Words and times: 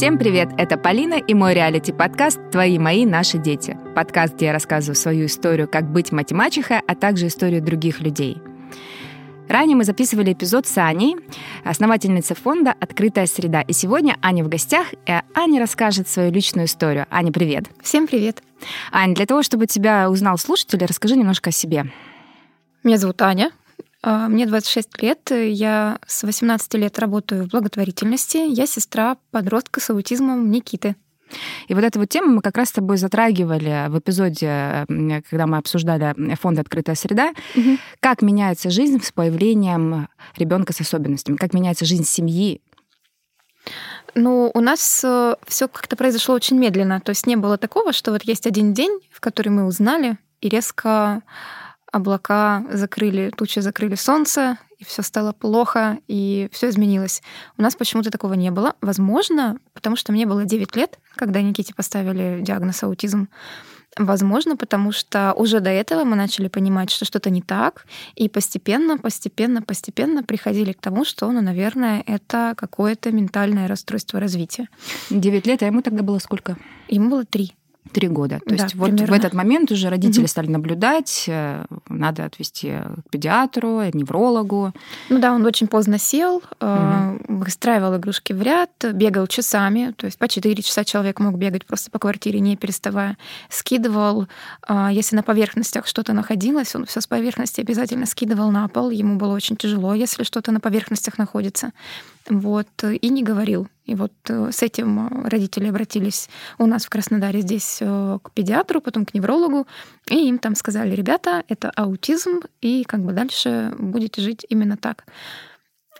Всем 0.00 0.16
привет! 0.16 0.48
Это 0.56 0.78
Полина 0.78 1.16
и 1.16 1.34
мой 1.34 1.52
реалити-подкаст 1.52 2.40
«Твои, 2.50 2.78
мои, 2.78 3.04
наши 3.04 3.36
дети». 3.36 3.76
Подкаст, 3.94 4.34
где 4.34 4.46
я 4.46 4.54
рассказываю 4.54 4.96
свою 4.96 5.26
историю, 5.26 5.68
как 5.68 5.92
быть 5.92 6.10
мать-мачехой, 6.10 6.78
а 6.78 6.94
также 6.94 7.26
историю 7.26 7.60
других 7.60 8.00
людей. 8.00 8.38
Ранее 9.46 9.76
мы 9.76 9.84
записывали 9.84 10.32
эпизод 10.32 10.66
с 10.66 10.78
Аней, 10.78 11.16
основательницей 11.64 12.34
фонда 12.34 12.74
«Открытая 12.80 13.26
среда». 13.26 13.60
И 13.60 13.74
сегодня 13.74 14.16
Аня 14.22 14.42
в 14.42 14.48
гостях, 14.48 14.86
и 15.06 15.12
Аня 15.34 15.60
расскажет 15.60 16.08
свою 16.08 16.32
личную 16.32 16.64
историю. 16.64 17.04
Аня, 17.10 17.30
привет! 17.30 17.66
Всем 17.82 18.06
привет! 18.06 18.42
Аня, 18.92 19.14
для 19.14 19.26
того, 19.26 19.42
чтобы 19.42 19.66
тебя 19.66 20.08
узнал 20.08 20.38
слушатель, 20.38 20.82
расскажи 20.82 21.14
немножко 21.14 21.50
о 21.50 21.52
себе. 21.52 21.92
Меня 22.84 22.96
зовут 22.96 23.20
Аня, 23.20 23.50
мне 24.02 24.46
26 24.46 25.02
лет, 25.02 25.30
я 25.30 25.98
с 26.06 26.22
18 26.22 26.74
лет 26.74 26.98
работаю 26.98 27.44
в 27.44 27.48
благотворительности. 27.48 28.38
Я 28.38 28.66
сестра 28.66 29.16
подростка 29.30 29.80
с 29.80 29.90
аутизмом 29.90 30.50
Никиты. 30.50 30.96
И 31.68 31.74
вот 31.74 31.84
эту 31.84 32.00
вот 32.00 32.08
тему 32.08 32.34
мы 32.34 32.42
как 32.42 32.56
раз 32.56 32.70
с 32.70 32.72
тобой 32.72 32.96
затрагивали 32.96 33.86
в 33.88 33.98
эпизоде, 33.98 34.84
когда 34.88 35.46
мы 35.46 35.58
обсуждали 35.58 36.34
фонд 36.34 36.58
«Открытая 36.58 36.96
среда». 36.96 37.32
Угу. 37.56 37.78
Как 38.00 38.22
меняется 38.22 38.70
жизнь 38.70 39.02
с 39.02 39.12
появлением 39.12 40.08
ребенка 40.36 40.72
с 40.72 40.80
особенностями? 40.80 41.36
Как 41.36 41.54
меняется 41.54 41.84
жизнь 41.84 42.04
семьи? 42.04 42.60
Ну, 44.14 44.50
у 44.54 44.60
нас 44.60 45.02
э, 45.04 45.36
все 45.46 45.68
как-то 45.68 45.94
произошло 45.94 46.34
очень 46.34 46.58
медленно. 46.58 47.00
То 47.00 47.10
есть 47.10 47.26
не 47.26 47.36
было 47.36 47.58
такого, 47.58 47.92
что 47.92 48.10
вот 48.10 48.24
есть 48.24 48.46
один 48.46 48.72
день, 48.72 48.98
в 49.12 49.20
который 49.20 49.50
мы 49.50 49.66
узнали, 49.66 50.18
и 50.40 50.48
резко 50.48 51.22
облака 51.92 52.64
закрыли, 52.70 53.30
тучи 53.36 53.60
закрыли 53.60 53.94
солнце, 53.94 54.58
и 54.78 54.84
все 54.84 55.02
стало 55.02 55.32
плохо, 55.32 55.98
и 56.08 56.48
все 56.52 56.70
изменилось. 56.70 57.22
У 57.58 57.62
нас 57.62 57.74
почему-то 57.76 58.10
такого 58.10 58.34
не 58.34 58.50
было. 58.50 58.74
Возможно, 58.80 59.58
потому 59.74 59.96
что 59.96 60.12
мне 60.12 60.26
было 60.26 60.44
9 60.44 60.76
лет, 60.76 60.98
когда 61.16 61.42
Никите 61.42 61.74
поставили 61.74 62.40
диагноз 62.40 62.82
аутизм. 62.82 63.28
Возможно, 63.98 64.56
потому 64.56 64.92
что 64.92 65.32
уже 65.34 65.60
до 65.60 65.70
этого 65.70 66.04
мы 66.04 66.16
начали 66.16 66.48
понимать, 66.48 66.90
что 66.90 67.04
что-то 67.04 67.28
не 67.28 67.42
так, 67.42 67.86
и 68.14 68.28
постепенно, 68.28 68.96
постепенно, 68.98 69.62
постепенно 69.62 70.22
приходили 70.22 70.72
к 70.72 70.80
тому, 70.80 71.04
что, 71.04 71.30
ну, 71.30 71.40
наверное, 71.40 72.02
это 72.06 72.54
какое-то 72.56 73.10
ментальное 73.10 73.66
расстройство 73.66 74.20
развития. 74.20 74.68
9 75.10 75.46
лет, 75.46 75.62
а 75.62 75.66
ему 75.66 75.82
тогда 75.82 76.02
было 76.02 76.18
сколько? 76.20 76.56
Ему 76.88 77.10
было 77.10 77.24
3. 77.24 77.52
Три 77.92 78.08
года. 78.08 78.40
То 78.46 78.54
да, 78.54 78.62
есть 78.64 78.74
вот 78.76 78.92
в 78.92 79.12
этот 79.12 79.32
момент 79.32 79.72
уже 79.72 79.88
родители 79.88 80.22
угу. 80.22 80.28
стали 80.28 80.46
наблюдать, 80.46 81.24
э, 81.26 81.64
надо 81.88 82.24
отвезти 82.24 82.70
к 82.70 83.10
педиатру, 83.10 83.82
неврологу. 83.92 84.72
Ну 85.08 85.18
да, 85.18 85.32
он 85.32 85.44
очень 85.44 85.66
поздно 85.66 85.98
сел, 85.98 86.42
угу. 86.60 87.20
выстраивал 87.28 87.96
игрушки 87.96 88.32
в 88.32 88.42
ряд, 88.42 88.70
бегал 88.92 89.26
часами, 89.26 89.92
то 89.96 90.06
есть 90.06 90.18
по 90.18 90.28
4 90.28 90.62
часа 90.62 90.84
человек 90.84 91.18
мог 91.18 91.36
бегать 91.36 91.66
просто 91.66 91.90
по 91.90 91.98
квартире, 91.98 92.38
не 92.40 92.56
переставая. 92.56 93.16
Скидывал, 93.48 94.28
если 94.90 95.16
на 95.16 95.22
поверхностях 95.22 95.86
что-то 95.86 96.12
находилось, 96.12 96.76
он 96.76 96.84
все 96.84 97.00
с 97.00 97.06
поверхности 97.06 97.60
обязательно 97.60 98.06
скидывал 98.06 98.50
на 98.50 98.68
пол. 98.68 98.90
Ему 98.90 99.16
было 99.16 99.34
очень 99.34 99.56
тяжело, 99.56 99.94
если 99.94 100.22
что-то 100.22 100.52
на 100.52 100.60
поверхностях 100.60 101.18
находится 101.18 101.72
вот, 102.28 102.68
и 102.84 103.08
не 103.08 103.22
говорил. 103.22 103.68
И 103.90 103.96
вот 103.96 104.12
э, 104.28 104.52
с 104.52 104.62
этим 104.62 105.08
э, 105.08 105.28
родители 105.28 105.66
обратились 105.66 106.28
у 106.58 106.66
нас 106.66 106.84
в 106.84 106.90
Краснодаре 106.90 107.40
здесь 107.40 107.78
э, 107.80 108.18
к 108.22 108.30
педиатру, 108.30 108.80
потом 108.80 109.04
к 109.04 109.14
неврологу, 109.14 109.66
и 110.08 110.28
им 110.28 110.38
там 110.38 110.54
сказали, 110.54 110.94
ребята, 110.94 111.42
это 111.48 111.70
аутизм, 111.70 112.38
и 112.60 112.84
как 112.84 113.00
бы 113.00 113.12
дальше 113.12 113.74
будете 113.76 114.22
жить 114.22 114.46
именно 114.48 114.76
так. 114.76 115.06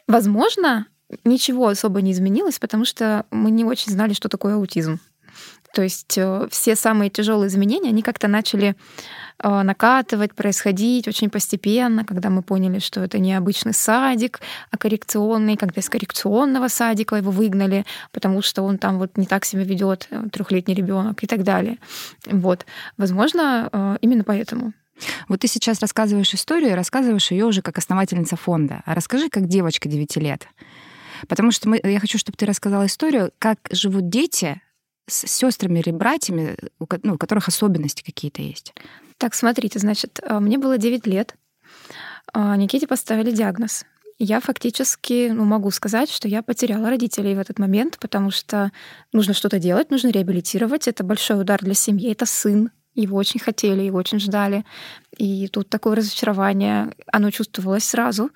Возможно, 0.06 0.86
ничего 1.24 1.66
особо 1.66 2.00
не 2.00 2.12
изменилось, 2.12 2.60
потому 2.60 2.84
что 2.84 3.26
мы 3.32 3.50
не 3.50 3.64
очень 3.64 3.90
знали, 3.90 4.12
что 4.12 4.28
такое 4.28 4.54
аутизм. 4.54 5.00
То 5.72 5.82
есть 5.82 6.18
все 6.50 6.76
самые 6.76 7.10
тяжелые 7.10 7.48
изменения, 7.48 7.90
они 7.90 8.02
как-то 8.02 8.28
начали 8.28 8.74
Э, 9.42 9.62
накатывать, 9.62 10.34
происходить 10.34 11.08
очень 11.08 11.30
постепенно, 11.30 12.04
когда 12.04 12.28
мы 12.28 12.42
поняли, 12.42 12.78
что 12.78 13.00
это 13.00 13.18
не 13.18 13.32
обычный 13.34 13.72
садик, 13.72 14.40
а 14.70 14.76
коррекционный, 14.76 15.56
когда 15.56 15.80
из 15.80 15.88
коррекционного 15.88 16.68
садика 16.68 17.16
его 17.16 17.30
выгнали, 17.30 17.86
потому 18.12 18.42
что 18.42 18.62
он 18.62 18.76
там 18.76 18.98
вот 18.98 19.16
не 19.16 19.24
так 19.24 19.46
себя 19.46 19.64
ведет, 19.64 20.08
э, 20.10 20.24
трехлетний 20.30 20.74
ребенок 20.74 21.24
и 21.24 21.26
так 21.26 21.42
далее. 21.42 21.78
Вот. 22.26 22.66
Возможно, 22.98 23.70
э, 23.72 23.96
именно 24.02 24.24
поэтому. 24.24 24.74
Вот 25.28 25.40
ты 25.40 25.48
сейчас 25.48 25.80
рассказываешь 25.80 26.34
историю, 26.34 26.74
рассказываешь 26.74 27.30
ее 27.30 27.46
уже 27.46 27.62
как 27.62 27.78
основательница 27.78 28.36
фонда. 28.36 28.82
А 28.84 28.94
расскажи, 28.94 29.30
как 29.30 29.46
девочка 29.46 29.88
9 29.88 30.16
лет. 30.18 30.46
Потому 31.28 31.50
что 31.50 31.70
мы, 31.70 31.80
я 31.82 31.98
хочу, 31.98 32.18
чтобы 32.18 32.36
ты 32.36 32.44
рассказала 32.44 32.84
историю, 32.84 33.30
как 33.38 33.58
живут 33.70 34.10
дети 34.10 34.60
с 35.10 35.26
сестрами 35.26 35.80
или 35.80 35.90
братьями, 35.90 36.56
у, 36.78 36.86
ну, 37.02 37.14
у 37.14 37.18
которых 37.18 37.48
особенности 37.48 38.02
какие-то 38.02 38.42
есть. 38.42 38.72
Так, 39.18 39.34
смотрите, 39.34 39.78
значит, 39.78 40.20
а, 40.22 40.40
мне 40.40 40.58
было 40.58 40.78
9 40.78 41.06
лет. 41.06 41.36
А, 42.32 42.56
Никите 42.56 42.86
поставили 42.86 43.30
диагноз. 43.30 43.84
Я 44.18 44.40
фактически 44.40 45.30
ну, 45.32 45.44
могу 45.44 45.70
сказать, 45.70 46.10
что 46.10 46.28
я 46.28 46.42
потеряла 46.42 46.90
родителей 46.90 47.34
в 47.34 47.38
этот 47.38 47.58
момент, 47.58 47.98
потому 47.98 48.30
что 48.30 48.70
нужно 49.12 49.32
что-то 49.32 49.58
делать, 49.58 49.90
нужно 49.90 50.08
реабилитировать. 50.08 50.88
Это 50.88 51.04
большой 51.04 51.40
удар 51.40 51.60
для 51.62 51.74
семьи. 51.74 52.12
Это 52.12 52.26
сын. 52.26 52.70
Его 52.94 53.16
очень 53.16 53.40
хотели, 53.40 53.82
его 53.82 53.98
очень 53.98 54.20
ждали. 54.20 54.64
И 55.16 55.48
тут 55.48 55.70
такое 55.70 55.96
разочарование, 55.96 56.94
оно 57.10 57.30
чувствовалось 57.30 57.84
сразу. 57.84 58.30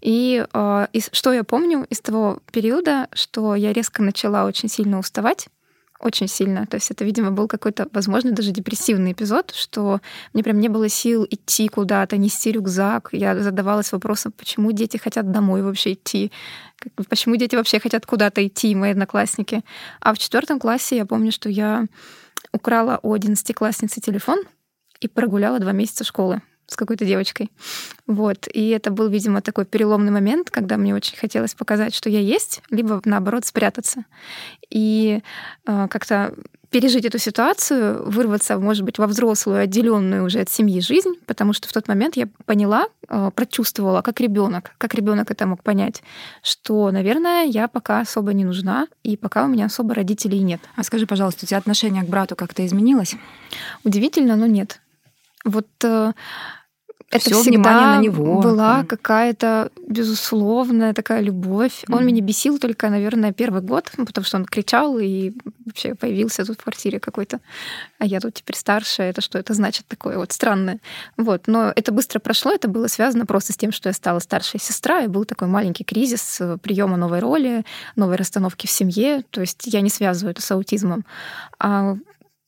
И, 0.00 0.46
э, 0.52 0.86
и 0.92 1.00
что 1.10 1.32
я 1.32 1.42
помню 1.42 1.86
из 1.90 2.00
того 2.00 2.40
периода, 2.52 3.08
что 3.12 3.54
я 3.56 3.72
резко 3.72 4.02
начала 4.02 4.44
очень 4.44 4.68
сильно 4.68 4.98
уставать 4.98 5.48
очень 5.98 6.28
сильно. 6.28 6.66
То 6.66 6.76
есть 6.76 6.90
это, 6.90 7.04
видимо, 7.04 7.30
был 7.30 7.48
какой-то, 7.48 7.88
возможно, 7.92 8.32
даже 8.32 8.50
депрессивный 8.50 9.12
эпизод, 9.12 9.52
что 9.54 10.00
мне 10.32 10.42
прям 10.42 10.60
не 10.60 10.68
было 10.68 10.88
сил 10.88 11.26
идти 11.28 11.68
куда-то, 11.68 12.16
нести 12.16 12.52
рюкзак. 12.52 13.10
Я 13.12 13.38
задавалась 13.40 13.92
вопросом, 13.92 14.32
почему 14.32 14.72
дети 14.72 14.96
хотят 14.96 15.30
домой 15.30 15.62
вообще 15.62 15.94
идти, 15.94 16.32
почему 17.08 17.36
дети 17.36 17.56
вообще 17.56 17.80
хотят 17.80 18.06
куда-то 18.06 18.46
идти, 18.46 18.74
мои 18.74 18.90
одноклассники. 18.90 19.62
А 20.00 20.14
в 20.14 20.18
четвертом 20.18 20.58
классе 20.58 20.96
я 20.96 21.06
помню, 21.06 21.32
что 21.32 21.48
я 21.48 21.86
украла 22.52 23.00
у 23.02 23.12
одиннадцатиклассницы 23.12 24.00
телефон 24.00 24.40
и 25.00 25.08
прогуляла 25.08 25.58
два 25.58 25.72
месяца 25.72 26.04
школы 26.04 26.42
с 26.66 26.76
какой-то 26.76 27.04
девочкой. 27.04 27.50
Вот. 28.06 28.48
И 28.52 28.68
это 28.70 28.90
был, 28.90 29.08
видимо, 29.08 29.40
такой 29.40 29.64
переломный 29.64 30.12
момент, 30.12 30.50
когда 30.50 30.76
мне 30.76 30.94
очень 30.94 31.16
хотелось 31.16 31.54
показать, 31.54 31.94
что 31.94 32.10
я 32.10 32.20
есть, 32.20 32.62
либо, 32.70 33.00
наоборот, 33.04 33.44
спрятаться. 33.44 34.04
И 34.70 35.22
э, 35.66 35.86
как-то 35.88 36.34
пережить 36.70 37.04
эту 37.04 37.18
ситуацию, 37.18 38.08
вырваться, 38.10 38.58
может 38.58 38.84
быть, 38.84 38.98
во 38.98 39.06
взрослую, 39.06 39.60
отделенную 39.60 40.24
уже 40.24 40.40
от 40.40 40.50
семьи 40.50 40.80
жизнь, 40.80 41.14
потому 41.26 41.52
что 41.52 41.68
в 41.68 41.72
тот 41.72 41.88
момент 41.88 42.16
я 42.16 42.28
поняла, 42.44 42.86
э, 43.08 43.30
прочувствовала, 43.34 44.02
как 44.02 44.20
ребенок, 44.20 44.72
как 44.78 44.94
ребенок 44.94 45.30
это 45.30 45.46
мог 45.46 45.62
понять, 45.62 46.02
что, 46.42 46.90
наверное, 46.90 47.44
я 47.44 47.68
пока 47.68 48.00
особо 48.00 48.32
не 48.32 48.44
нужна, 48.44 48.88
и 49.04 49.16
пока 49.16 49.44
у 49.44 49.48
меня 49.48 49.66
особо 49.66 49.94
родителей 49.94 50.40
нет. 50.40 50.60
А 50.74 50.82
скажи, 50.82 51.06
пожалуйста, 51.06 51.44
у 51.44 51.46
тебя 51.46 51.58
отношение 51.58 52.02
к 52.02 52.08
брату 52.08 52.36
как-то 52.36 52.66
изменилось? 52.66 53.14
Удивительно, 53.84 54.36
но 54.36 54.46
нет. 54.46 54.80
Вот 55.46 55.66
э, 55.84 56.12
это 57.08 57.30
Всё 57.30 57.42
внимание 57.42 57.98
на 57.98 58.00
него. 58.00 58.40
была 58.40 58.82
какая-то 58.82 59.70
безусловная 59.86 60.92
такая 60.92 61.20
любовь. 61.20 61.84
Mm-hmm. 61.84 61.96
Он 61.96 62.04
меня 62.04 62.20
бесил 62.20 62.58
только, 62.58 62.90
наверное, 62.90 63.32
первый 63.32 63.62
год, 63.62 63.92
ну, 63.96 64.06
потому 64.06 64.24
что 64.24 64.38
он 64.38 64.44
кричал 64.44 64.98
и 64.98 65.32
вообще 65.64 65.94
появился 65.94 66.44
тут 66.44 66.58
в 66.58 66.64
квартире 66.64 66.98
какой-то. 66.98 67.38
А 68.00 68.06
я 68.06 68.18
тут 68.18 68.34
теперь 68.34 68.56
старше. 68.56 69.02
Это 69.02 69.20
что 69.20 69.38
это 69.38 69.54
значит 69.54 69.86
такое 69.86 70.18
вот 70.18 70.32
странное? 70.32 70.80
Вот. 71.16 71.46
Но 71.46 71.72
это 71.76 71.92
быстро 71.92 72.18
прошло. 72.18 72.50
Это 72.50 72.66
было 72.66 72.88
связано 72.88 73.24
просто 73.24 73.52
с 73.52 73.56
тем, 73.56 73.70
что 73.70 73.88
я 73.88 73.92
стала 73.92 74.18
старшей 74.18 74.58
сестра, 74.58 75.02
и 75.02 75.06
был 75.06 75.24
такой 75.24 75.46
маленький 75.46 75.84
кризис 75.84 76.40
э, 76.40 76.58
приема 76.60 76.96
новой 76.96 77.20
роли, 77.20 77.64
новой 77.94 78.16
расстановки 78.16 78.66
в 78.66 78.70
семье. 78.70 79.22
То 79.30 79.42
есть 79.42 79.62
я 79.66 79.80
не 79.80 79.90
связываю 79.90 80.32
это 80.32 80.42
с 80.42 80.50
аутизмом. 80.50 81.04
А 81.60 81.96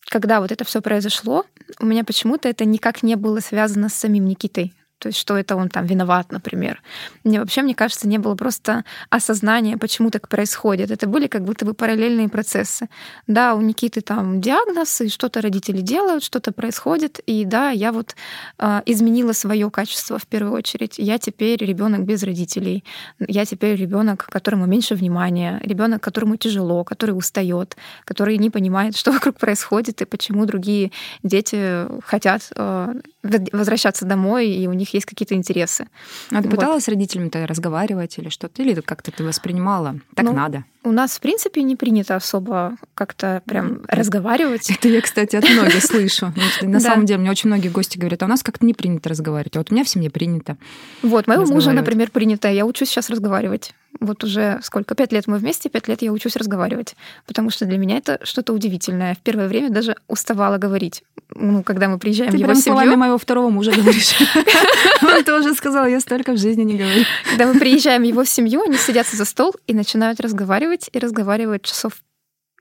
когда 0.08 0.40
вот 0.40 0.50
это 0.50 0.64
все 0.64 0.80
произошло, 0.80 1.44
у 1.80 1.86
меня 1.86 2.04
почему-то 2.04 2.48
это 2.48 2.64
никак 2.64 3.02
не 3.02 3.16
было 3.16 3.40
связано 3.40 3.88
с 3.88 3.94
самим 3.94 4.24
Никитой. 4.24 4.72
То 4.98 5.08
есть, 5.08 5.18
что 5.18 5.36
это 5.36 5.56
он 5.56 5.68
там 5.68 5.86
виноват, 5.86 6.32
например. 6.32 6.82
Мне 7.24 7.40
вообще, 7.40 7.62
мне 7.62 7.74
кажется, 7.74 8.08
не 8.08 8.18
было 8.18 8.34
просто 8.34 8.84
осознания, 9.10 9.76
почему 9.76 10.10
так 10.10 10.28
происходит. 10.28 10.90
Это 10.90 11.06
были 11.06 11.28
как 11.28 11.44
будто 11.44 11.64
бы 11.64 11.74
параллельные 11.74 12.28
процессы. 12.28 12.88
Да, 13.26 13.54
у 13.54 13.60
Никиты 13.60 14.00
там 14.00 14.40
диагноз, 14.40 15.00
и 15.00 15.08
что-то 15.08 15.40
родители 15.40 15.80
делают, 15.80 16.24
что-то 16.24 16.52
происходит. 16.52 17.20
И 17.26 17.44
да, 17.44 17.70
я 17.70 17.92
вот 17.92 18.16
э, 18.58 18.82
изменила 18.86 19.32
свое 19.32 19.70
качество 19.70 20.18
в 20.18 20.26
первую 20.26 20.54
очередь. 20.54 20.98
Я 20.98 21.18
теперь 21.18 21.64
ребенок 21.64 22.04
без 22.04 22.22
родителей. 22.22 22.84
Я 23.20 23.44
теперь 23.44 23.76
ребенок, 23.76 24.26
которому 24.26 24.66
меньше 24.66 24.94
внимания, 24.94 25.60
ребенок, 25.62 26.02
которому 26.02 26.36
тяжело, 26.36 26.82
который 26.84 27.12
устает, 27.12 27.76
который 28.04 28.36
не 28.38 28.50
понимает, 28.50 28.96
что 28.98 29.12
вокруг 29.12 29.36
происходит 29.36 30.02
и 30.02 30.04
почему 30.04 30.44
другие 30.44 30.90
дети 31.22 31.86
хотят 32.04 32.50
э, 32.56 32.94
возвращаться 33.22 34.04
домой, 34.04 34.48
и 34.48 34.66
у 34.68 34.72
них 34.72 34.94
есть 34.94 35.06
какие-то 35.06 35.34
интересы. 35.34 35.88
А 36.30 36.42
ты 36.42 36.48
вот. 36.48 36.56
пыталась 36.56 36.84
с 36.84 36.88
родителями-то 36.88 37.46
разговаривать 37.46 38.18
или 38.18 38.28
что-то? 38.28 38.62
Или 38.62 38.80
как-то 38.80 39.10
ты 39.10 39.24
воспринимала? 39.24 39.96
Так 40.14 40.24
ну, 40.24 40.32
надо? 40.32 40.64
У 40.88 40.92
нас, 40.92 41.18
в 41.18 41.20
принципе, 41.20 41.62
не 41.62 41.76
принято 41.76 42.16
особо 42.16 42.78
как-то 42.94 43.42
прям 43.44 43.82
разговаривать. 43.88 44.70
Это 44.70 44.88
я, 44.88 45.02
кстати, 45.02 45.36
от 45.36 45.46
многих 45.46 45.84
слышу. 45.84 46.32
На 46.62 46.80
самом 46.80 47.04
деле, 47.04 47.20
мне 47.20 47.30
очень 47.30 47.50
многие 47.50 47.68
гости 47.68 47.98
говорят, 47.98 48.22
а 48.22 48.24
у 48.24 48.28
нас 48.28 48.42
как-то 48.42 48.64
не 48.64 48.72
принято 48.72 49.10
разговаривать. 49.10 49.54
А 49.56 49.58
вот 49.58 49.70
у 49.70 49.74
меня 49.74 49.84
в 49.84 49.88
семье 49.90 50.08
принято. 50.08 50.56
Вот, 51.02 51.26
моего 51.26 51.44
мужа, 51.44 51.72
например, 51.72 52.10
принято. 52.10 52.48
Я 52.50 52.64
учусь 52.64 52.88
сейчас 52.88 53.10
разговаривать. 53.10 53.74
Вот 54.00 54.22
уже 54.22 54.60
сколько? 54.62 54.94
Пять 54.94 55.12
лет 55.12 55.26
мы 55.26 55.38
вместе, 55.38 55.68
пять 55.68 55.88
лет 55.88 56.02
я 56.02 56.12
учусь 56.12 56.36
разговаривать. 56.36 56.94
Потому 57.26 57.50
что 57.50 57.64
для 57.64 57.78
меня 57.78 57.96
это 57.96 58.20
что-то 58.22 58.52
удивительное. 58.52 59.14
В 59.14 59.18
первое 59.18 59.48
время 59.48 59.70
даже 59.70 59.96
уставала 60.06 60.56
говорить. 60.56 61.02
Ну, 61.34 61.62
когда 61.62 61.88
мы 61.88 61.98
приезжаем 61.98 62.30
Ты 62.30 62.36
в 62.36 62.40
его 62.40 62.48
прям 62.48 62.60
семью... 62.60 62.78
словами 62.78 62.96
моего 62.96 63.18
второго 63.18 63.50
мужа 63.50 63.72
говоришь. 63.72 64.14
Он 65.02 65.24
тоже 65.24 65.54
сказал, 65.54 65.86
я 65.86 66.00
столько 66.00 66.32
в 66.32 66.38
жизни 66.38 66.62
не 66.62 66.76
говорю. 66.76 67.04
Когда 67.28 67.52
мы 67.52 67.58
приезжаем 67.58 68.02
в 68.02 68.06
его 68.06 68.24
семью, 68.24 68.62
они 68.62 68.76
садятся 68.76 69.16
за 69.16 69.24
стол 69.24 69.54
и 69.66 69.74
начинают 69.74 70.20
разговаривать, 70.20 70.77
и 70.92 70.98
разговаривают 70.98 71.64
часов 71.64 72.02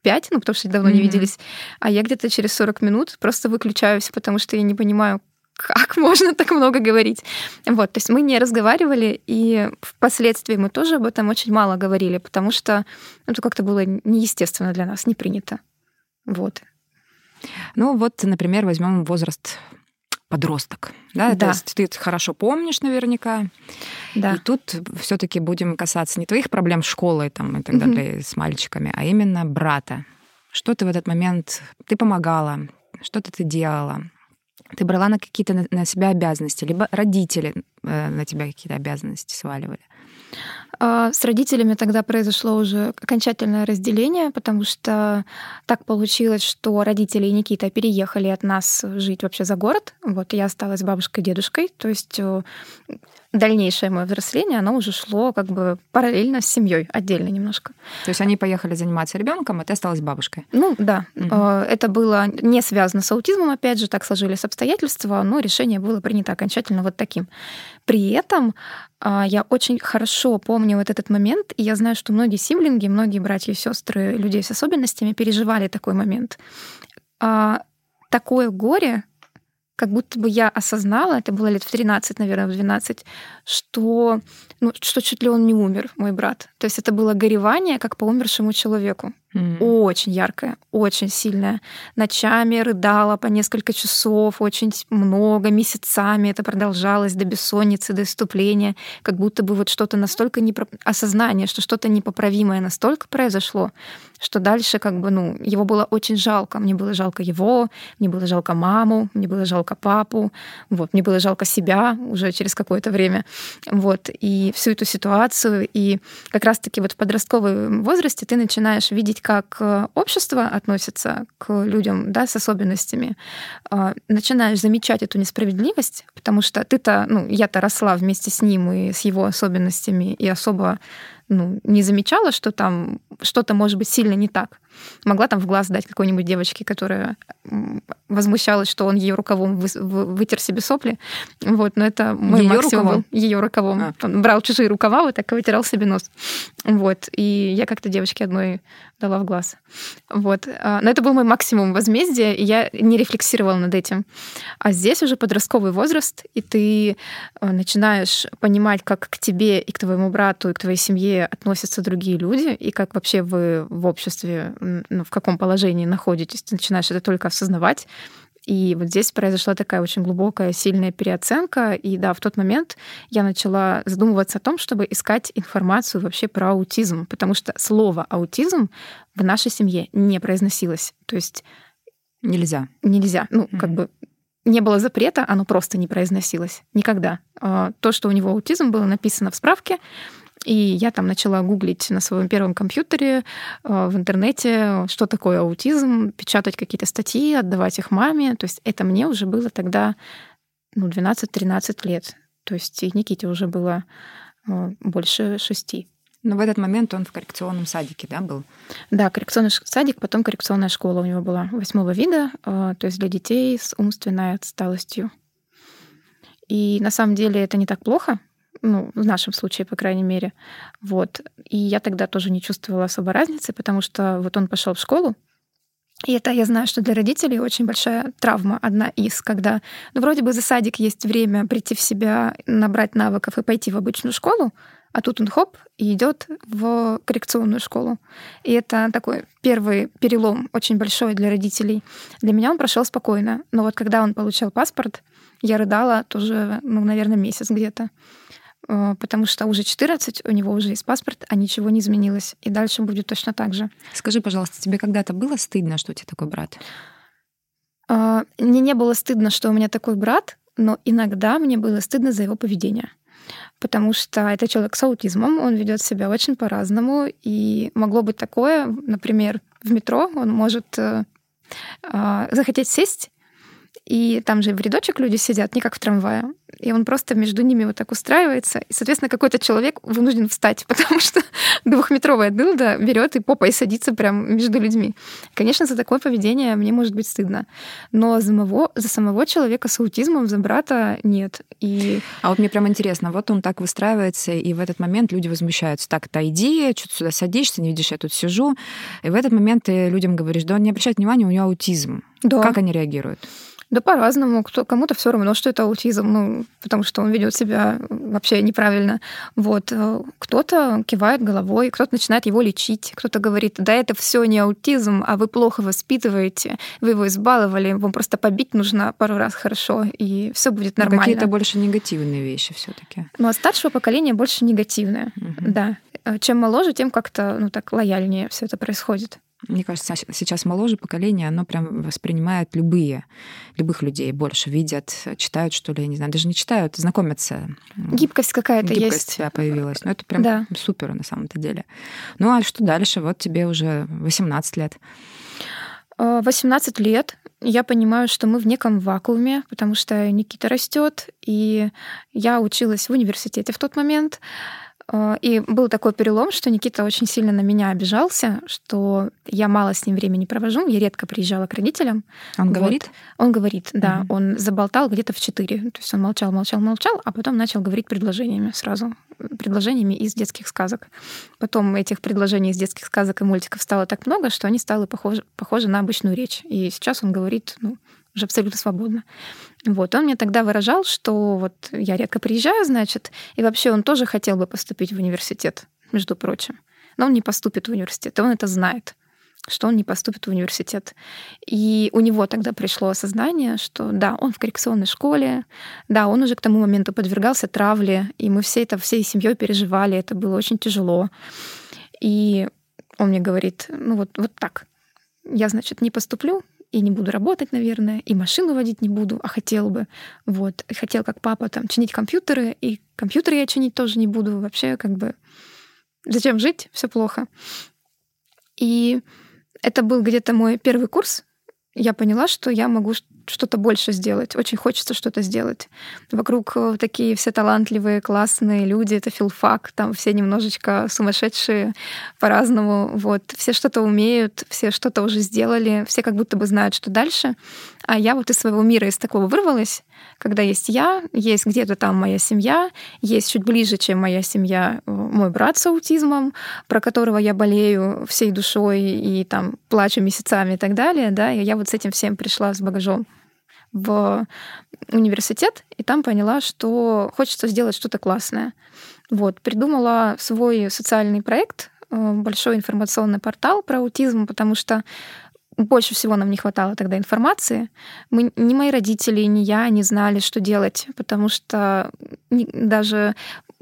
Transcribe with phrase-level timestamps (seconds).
[0.02, 1.38] пять, ну, потому что давно не виделись,
[1.80, 5.22] а я где-то через 40 минут просто выключаюсь, потому что я не понимаю,
[5.58, 7.24] как можно так много говорить?
[7.66, 12.20] Вот, то есть мы не разговаривали, и впоследствии мы тоже об этом очень мало говорили,
[12.20, 12.86] потому что
[13.26, 15.60] это как-то было неестественно для нас, не принято.
[16.26, 16.62] Вот.
[17.76, 19.58] Ну вот, например, возьмем возраст
[20.30, 20.92] подросток.
[21.14, 21.34] Да?
[21.34, 21.36] да.
[21.36, 23.48] То есть ты хорошо помнишь наверняка.
[24.16, 24.36] Да.
[24.36, 28.36] И тут все-таки будем касаться не твоих проблем с школой там, и так далее, с
[28.36, 30.06] мальчиками, а именно брата.
[30.52, 31.62] Что ты в этот момент...
[31.86, 32.60] Ты помогала,
[33.02, 34.02] что-то ты делала,
[34.76, 37.54] ты брала на какие-то на, на себя обязанности, либо родители
[37.84, 39.80] э, на тебя какие-то обязанности сваливали?
[40.80, 45.26] А, с родителями тогда произошло уже окончательное разделение, потому что
[45.66, 49.96] так получилось, что родители и Никита переехали от нас жить вообще за город.
[50.04, 51.70] Вот я осталась с бабушкой и дедушкой.
[51.78, 52.42] То есть э,
[53.34, 57.74] дальнейшее мое взросление, оно уже шло как бы параллельно с семьей, отдельно немножко.
[58.06, 60.48] То есть они поехали заниматься ребенком, а ты осталась бабушкой?
[60.52, 61.06] Ну да.
[61.16, 61.36] Угу.
[61.36, 66.32] Это было не связано с аутизмом, опять же, так сложились обстоятельства, но решение было принято
[66.32, 67.28] окончательно вот таким.
[67.86, 68.56] При этом
[69.00, 73.20] а, я очень хорошо помню вот этот момент, и я знаю, что многие сиблинги, многие
[73.20, 76.38] братья и сестры людей с особенностями переживали такой момент.
[77.20, 77.64] А,
[78.10, 79.04] такое горе,
[79.78, 83.06] как будто бы я осознала, это было лет в 13, наверное, в 12,
[83.46, 84.20] что,
[84.60, 86.50] ну, что чуть ли он не умер, мой брат.
[86.58, 89.14] То есть это было горевание, как по умершему человеку.
[89.36, 89.58] Mm.
[89.60, 91.62] Очень яркое, очень сильное.
[91.98, 99.16] Ночами рыдала по несколько часов, очень много, месяцами это продолжалось до бессонницы, до иступления, как
[99.16, 100.66] будто бы вот что-то настолько непро...
[100.86, 103.72] осознание, что что-то непоправимое настолько произошло,
[104.20, 106.60] что дальше как бы, ну, его было очень жалко.
[106.60, 107.68] Мне было жалко его,
[108.00, 110.32] мне было жалко маму, мне было жалко папу,
[110.70, 113.26] вот, мне было жалко себя уже через какое-то время,
[113.70, 119.22] вот, и всю эту ситуацию, и как раз-таки вот в подростковом возрасте ты начинаешь видеть,
[119.28, 123.18] как э, общество относится к людям, да, с особенностями,
[123.70, 128.94] а, начинаешь замечать эту несправедливость, потому что ты-то, ну, я-то росла вместе с ним и
[128.94, 130.80] с его особенностями, и особо
[131.30, 134.60] ну, не замечала, что там что-то может быть сильно не так.
[135.06, 137.18] Могла там в глаз дать какой-нибудь девочке, которая
[138.10, 141.00] возмущалась, что он ее рукавом вы, вытер себе сопли.
[141.42, 143.06] Вот, но это мой ее максимум рукавом?
[143.12, 143.20] был.
[143.20, 143.82] Ее рукавом.
[143.82, 143.94] А.
[144.04, 146.10] Он брал чужие рукава, вот так и вытирал себе нос.
[146.64, 147.10] Вот.
[147.12, 148.62] И я как-то девочке одной
[149.00, 149.58] дала в глаз.
[150.10, 150.48] Вот.
[150.60, 154.06] А, но это был мой максимум возмездия, и я не рефлексировала над этим.
[154.60, 156.98] А здесь уже подростковый возраст, и ты
[157.40, 161.82] а, начинаешь понимать, как к тебе и к твоему брату, и к твоей семье относятся
[161.82, 166.92] другие люди, и как вообще вы в обществе ну, в каком положении находитесь, ты начинаешь
[166.92, 167.88] это только осознавать.
[168.48, 171.74] И вот здесь произошла такая очень глубокая, сильная переоценка.
[171.74, 172.78] И да, в тот момент
[173.10, 178.70] я начала задумываться о том, чтобы искать информацию вообще про аутизм, потому что слово аутизм
[179.16, 180.94] в нашей семье не произносилось.
[181.08, 181.44] То есть
[182.22, 182.70] нельзя.
[182.84, 183.28] Нельзя.
[183.32, 183.58] Ну, mm-hmm.
[183.58, 183.90] как бы
[184.46, 186.64] не было запрета, оно просто не произносилось.
[186.74, 187.20] Никогда.
[187.42, 189.78] А, то, что у него аутизм, было написано в справке,
[190.48, 196.14] и я там начала гуглить на своем первом компьютере э, в интернете, что такое аутизм,
[196.14, 198.34] печатать какие-то статьи, отдавать их маме.
[198.36, 199.96] То есть это мне уже было тогда
[200.74, 202.16] ну, 12-13 лет.
[202.46, 203.84] То есть и Никите уже было
[204.48, 205.90] э, больше шести.
[206.24, 208.44] Но в этот момент он в коррекционном садике, да, был?
[208.90, 213.10] Да, коррекционный садик, потом коррекционная школа у него была восьмого вида, э, то есть для
[213.10, 215.12] детей с умственной отсталостью.
[216.48, 218.20] И на самом деле это не так плохо,
[218.62, 220.34] ну, в нашем случае, по крайней мере.
[220.82, 221.22] Вот.
[221.46, 225.16] И я тогда тоже не чувствовала особо разницы, потому что вот он пошел в школу,
[226.06, 229.62] и это я знаю, что для родителей очень большая травма, одна из, когда,
[229.94, 233.78] ну, вроде бы за садик есть время прийти в себя, набрать навыков и пойти в
[233.78, 234.54] обычную школу,
[234.94, 237.98] а тут он хоп и идет в коррекционную школу.
[238.44, 241.84] И это такой первый перелом очень большой для родителей.
[242.22, 245.04] Для меня он прошел спокойно, но вот когда он получал паспорт,
[245.42, 247.90] я рыдала тоже, ну, наверное, месяц где-то.
[248.68, 252.36] Э, потому что уже 14, у него уже есть паспорт, а ничего не изменилось.
[252.42, 253.70] И дальше будет точно так же.
[253.94, 256.58] Скажи, пожалуйста, тебе когда-то было стыдно, что у тебя такой брат?
[257.90, 262.12] Э, мне не было стыдно, что у меня такой брат, но иногда мне было стыдно
[262.12, 262.90] за его поведение
[263.60, 268.66] потому что это человек с аутизмом, он ведет себя очень по-разному, и могло быть такое,
[268.66, 271.04] например, в метро он может э,
[272.32, 273.10] захотеть сесть
[273.88, 276.24] и там же в рядочек люди сидят, не как в трамвае.
[276.60, 278.60] И он просто между ними вот так устраивается.
[278.60, 281.22] И, соответственно, какой-то человек вынужден встать, потому что
[281.64, 284.94] двухметровая дылда берет и попой садится прямо между людьми.
[285.34, 287.46] Конечно, за такое поведение мне может быть стыдно.
[287.94, 291.42] Но за самого, за самого человека с аутизмом, за брата нет.
[291.62, 292.02] И...
[292.22, 295.88] А вот мне прям интересно, вот он так выстраивается, и в этот момент люди возмущаются.
[295.88, 298.56] Так, отойди, что ты сюда садишься, не видишь, я тут сижу.
[299.04, 302.04] И в этот момент ты людям говоришь, да он не обращает внимания, у него аутизм.
[302.24, 302.42] Да.
[302.42, 303.20] Как они реагируют?
[303.70, 304.44] Да по-разному.
[304.44, 309.02] Кто, кому-то все равно, что это аутизм, ну, потому что он ведет себя вообще неправильно.
[309.36, 309.72] Вот.
[309.72, 315.04] Э, кто-то кивает головой, кто-то начинает его лечить, кто-то говорит, да это все не аутизм,
[315.06, 320.32] а вы плохо воспитываете, вы его избаловали, вам просто побить нужно пару раз хорошо, и
[320.34, 321.04] все будет нормально.
[321.04, 323.08] какие-то больше негативные вещи все-таки.
[323.18, 325.36] Ну, а старшего поколения больше негативное, угу.
[325.40, 325.78] да.
[326.08, 329.20] Э, чем моложе, тем как-то, ну, так лояльнее все это происходит.
[329.48, 333.06] Мне кажется, сейчас моложе поколение, оно прям воспринимает любые,
[333.56, 337.50] любых людей больше, видят, читают, что ли, я не знаю, даже не читают, знакомятся.
[337.76, 339.18] Гибкость какая-то есть.
[339.18, 339.84] Гибкость появилась.
[339.84, 340.48] Ну, это прям да.
[340.58, 341.66] супер на самом-то деле.
[342.18, 343.00] Ну, а что дальше?
[343.00, 344.78] Вот тебе уже 18 лет.
[345.98, 347.18] 18 э, лет.
[347.42, 351.70] Я понимаю, что мы в неком вакууме, потому что Никита растет, и
[352.12, 354.20] я училась в университете в тот момент.
[354.92, 359.74] Э, и был такой перелом, что Никита очень сильно на меня обижался, что я мало
[359.74, 362.04] с ним времени провожу, я редко приезжала к родителям.
[362.38, 362.58] Он вот.
[362.58, 362.90] говорит?
[363.18, 364.02] Он говорит, да.
[364.04, 364.16] Угу.
[364.16, 365.58] Он заболтал где-то в четыре.
[365.72, 368.94] То есть он молчал, молчал, молчал, а потом начал говорить предложениями сразу.
[369.18, 370.88] Предложениями из детских сказок.
[371.40, 375.24] Потом этих предложений из детских сказок и мультиков стало так много, что они стали похожи,
[375.36, 376.44] похожи на обычную речь.
[376.48, 377.78] И сейчас он говорит ну,
[378.18, 379.04] уже абсолютно свободно.
[379.66, 384.06] Вот, он мне тогда выражал, что вот я редко приезжаю, значит, и вообще он тоже
[384.06, 386.60] хотел бы поступить в университет, между прочим.
[386.98, 388.96] Но он не поступит в университет, и он это знает
[389.50, 390.94] что он не поступит в университет.
[391.46, 395.46] И у него тогда пришло осознание, что да, он в коррекционной школе,
[395.88, 399.98] да, он уже к тому моменту подвергался травле, и мы все это всей семьей переживали,
[399.98, 401.10] это было очень тяжело.
[402.02, 402.50] И
[402.98, 404.68] он мне говорит, ну вот, вот так,
[405.24, 409.28] я, значит, не поступлю, и не буду работать, наверное, и машину водить не буду, а
[409.28, 409.88] хотел бы.
[410.26, 410.66] Вот.
[410.68, 414.40] И хотел, как папа, там, чинить компьютеры, и компьютеры я чинить тоже не буду.
[414.40, 415.16] Вообще, как бы,
[416.06, 416.70] зачем жить?
[416.72, 417.28] Все плохо.
[418.60, 419.02] И
[419.62, 421.24] это был где-то мой первый курс.
[421.74, 422.94] Я поняла, что я могу
[423.30, 424.36] что-то больше сделать.
[424.36, 425.70] Очень хочется что-то сделать.
[426.12, 428.96] Вокруг э, такие все талантливые, классные люди.
[428.96, 431.74] Это филфак, там все немножечко сумасшедшие
[432.20, 432.92] по-разному.
[432.94, 433.24] Вот.
[433.36, 437.36] Все что-то умеют, все что-то уже сделали, все как будто бы знают, что дальше.
[437.86, 439.84] А я вот из своего мира, из такого вырвалась,
[440.18, 442.70] когда есть я, есть где-то там моя семья,
[443.02, 446.34] есть чуть ближе, чем моя семья, э, мой брат с аутизмом,
[446.68, 451.42] про которого я болею всей душой и там плачу месяцами и так далее, да, и
[451.42, 453.06] я вот с этим всем пришла с багажом
[453.74, 454.26] в
[454.92, 458.54] университет, и там поняла, что хочется сделать что-то классное.
[459.10, 464.84] Вот, придумала свой социальный проект, э, большой информационный портал про аутизм, потому что
[465.58, 467.70] больше всего нам не хватало тогда информации.
[468.12, 471.90] Мы, ни мои родители, ни я не знали, что делать, потому что
[472.30, 473.16] даже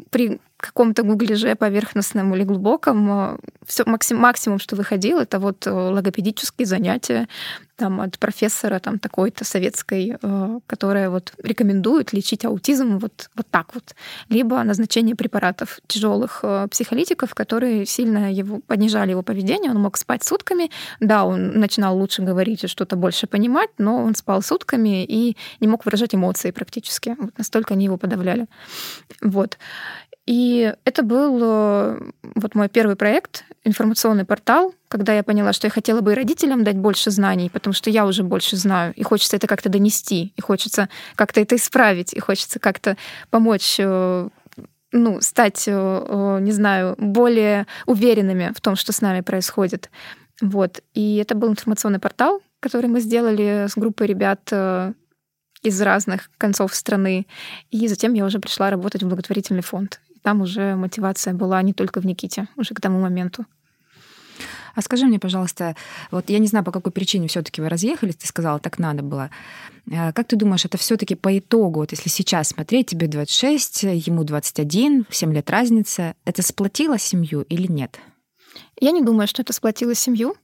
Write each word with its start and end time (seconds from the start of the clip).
при 0.09 0.39
каком-то 0.57 1.03
гугляже 1.03 1.55
поверхностном 1.55 2.33
или 2.35 2.43
глубоком 2.43 3.12
э, 3.12 3.38
все 3.65 3.83
максим, 3.85 4.17
максимум, 4.17 4.59
что 4.59 4.75
выходил, 4.75 5.19
это 5.19 5.39
вот 5.39 5.67
э, 5.67 5.71
логопедические 5.71 6.65
занятия 6.65 7.27
там, 7.75 8.00
от 8.00 8.17
профессора 8.19 8.79
там, 8.79 9.00
такой-то 9.00 9.43
советской, 9.43 10.17
э, 10.21 10.59
которая 10.65 11.09
вот 11.09 11.33
рекомендует 11.43 12.13
лечить 12.13 12.45
аутизм 12.45 13.00
вот, 13.00 13.29
вот 13.35 13.47
так 13.51 13.75
вот. 13.75 13.95
Либо 14.29 14.63
назначение 14.63 15.15
препаратов 15.15 15.79
тяжелых 15.88 16.43
психолитиков, 16.71 17.35
которые 17.35 17.85
сильно 17.85 18.31
его, 18.31 18.62
понижали 18.65 19.12
его 19.12 19.24
поведение. 19.24 19.71
Он 19.71 19.81
мог 19.81 19.97
спать 19.97 20.24
сутками. 20.24 20.71
Да, 21.01 21.25
он 21.25 21.59
начинал 21.59 21.97
лучше 21.97 22.21
говорить 22.21 22.63
и 22.63 22.67
что-то 22.67 22.95
больше 22.95 23.27
понимать, 23.27 23.69
но 23.77 23.97
он 23.97 24.15
спал 24.15 24.41
сутками 24.41 25.03
и 25.03 25.35
не 25.59 25.67
мог 25.67 25.83
выражать 25.83 26.15
эмоции 26.15 26.51
практически. 26.51 27.15
Вот 27.19 27.38
настолько 27.38 27.74
они 27.74 27.85
его 27.85 27.97
подавляли. 27.97 28.45
Вот. 29.21 29.57
И 30.25 30.74
это 30.86 31.03
был 31.03 31.39
э, 31.44 32.00
вот 32.34 32.55
мой 32.55 32.67
первый 32.67 32.96
проект, 32.96 33.46
информационный 33.63 34.25
портал, 34.25 34.74
когда 34.88 35.13
я 35.13 35.24
поняла, 35.24 35.53
что 35.53 35.67
я 35.67 35.72
хотела 35.72 36.01
бы 36.01 36.13
и 36.13 36.15
родителям 36.15 36.63
дать 36.63 36.77
больше 36.77 37.12
знаний, 37.12 37.51
потому 37.51 37.75
что 37.75 37.91
я 37.91 38.08
уже 38.08 38.24
больше 38.24 38.55
знаю, 38.55 38.94
и 38.96 39.03
хочется 39.03 39.36
это 39.36 39.46
как-то 39.46 39.70
донести, 39.70 40.34
и 40.36 40.41
хочется 40.41 40.89
как-то 41.13 41.41
это 41.41 41.55
исправить, 41.55 42.13
и 42.13 42.20
хочется 42.20 42.60
как-то 42.60 42.98
помочь 43.29 43.75
э, 43.77 44.29
ну, 44.91 45.22
стать, 45.22 45.65
э, 45.67 46.38
не 46.41 46.51
знаю, 46.51 46.96
более 46.98 47.67
уверенными 47.86 48.51
в 48.55 48.62
том, 48.62 48.75
что 48.75 48.94
с 48.94 49.01
нами 49.01 49.22
происходит. 49.22 49.91
Вот. 50.41 50.82
И 50.96 51.17
это 51.17 51.36
был 51.36 51.50
информационный 51.50 52.00
портал, 52.00 52.41
который 52.60 52.89
мы 52.89 53.00
сделали 53.00 53.67
с 53.70 53.77
группой 53.77 54.08
ребят 54.08 54.51
из 55.62 55.82
разных 55.82 56.32
концов 56.38 56.74
страны. 56.74 57.27
И 57.70 57.88
затем 57.88 58.13
я 58.13 58.25
уже 58.25 58.39
пришла 58.39 58.72
работать 58.72 59.03
в 59.03 59.08
благотворительный 59.08 59.62
фонд 59.62 60.00
там 60.25 60.41
уже 60.41 60.75
мотивация 60.75 61.36
была 61.36 61.62
не 61.62 61.72
только 61.72 62.01
в 62.01 62.05
Никите, 62.05 62.48
уже 62.58 62.74
к 62.74 62.82
тому 62.82 63.00
моменту. 63.00 63.46
А 64.74 64.82
скажи 64.82 65.05
мне, 65.05 65.20
пожалуйста, 65.20 65.75
вот 66.10 66.32
я 66.32 66.39
не 66.39 66.48
знаю, 66.48 66.65
по 66.65 66.72
какой 66.72 66.91
причине 66.91 67.27
все-таки 67.27 67.62
вы 67.62 67.70
разъехались, 67.70 68.15
ты 68.15 68.25
сказала, 68.25 68.60
так 68.60 68.79
надо 68.79 69.03
было. 69.03 69.29
А 69.94 70.12
как 70.13 70.27
ты 70.27 70.36
думаешь, 70.36 70.65
это 70.65 70.79
все-таки 70.79 71.13
по 71.13 71.38
итогу, 71.38 71.82
вот 71.82 71.91
если 71.91 72.10
сейчас 72.10 72.48
смотреть, 72.48 72.88
тебе 72.88 73.08
26, 73.08 73.84
ему 73.84 74.24
21, 74.24 75.05
7 75.12 75.32
лет 75.32 75.50
разница, 75.51 76.15
это 76.25 76.41
сплотило 76.41 76.98
семью 76.98 77.44
или 77.44 77.72
нет? 77.72 78.00
Я 78.82 78.89
не 78.89 79.03
думаю, 79.03 79.27
что 79.27 79.44
это 79.44 79.53
сплотило 79.53 79.94
семью, 79.94 80.36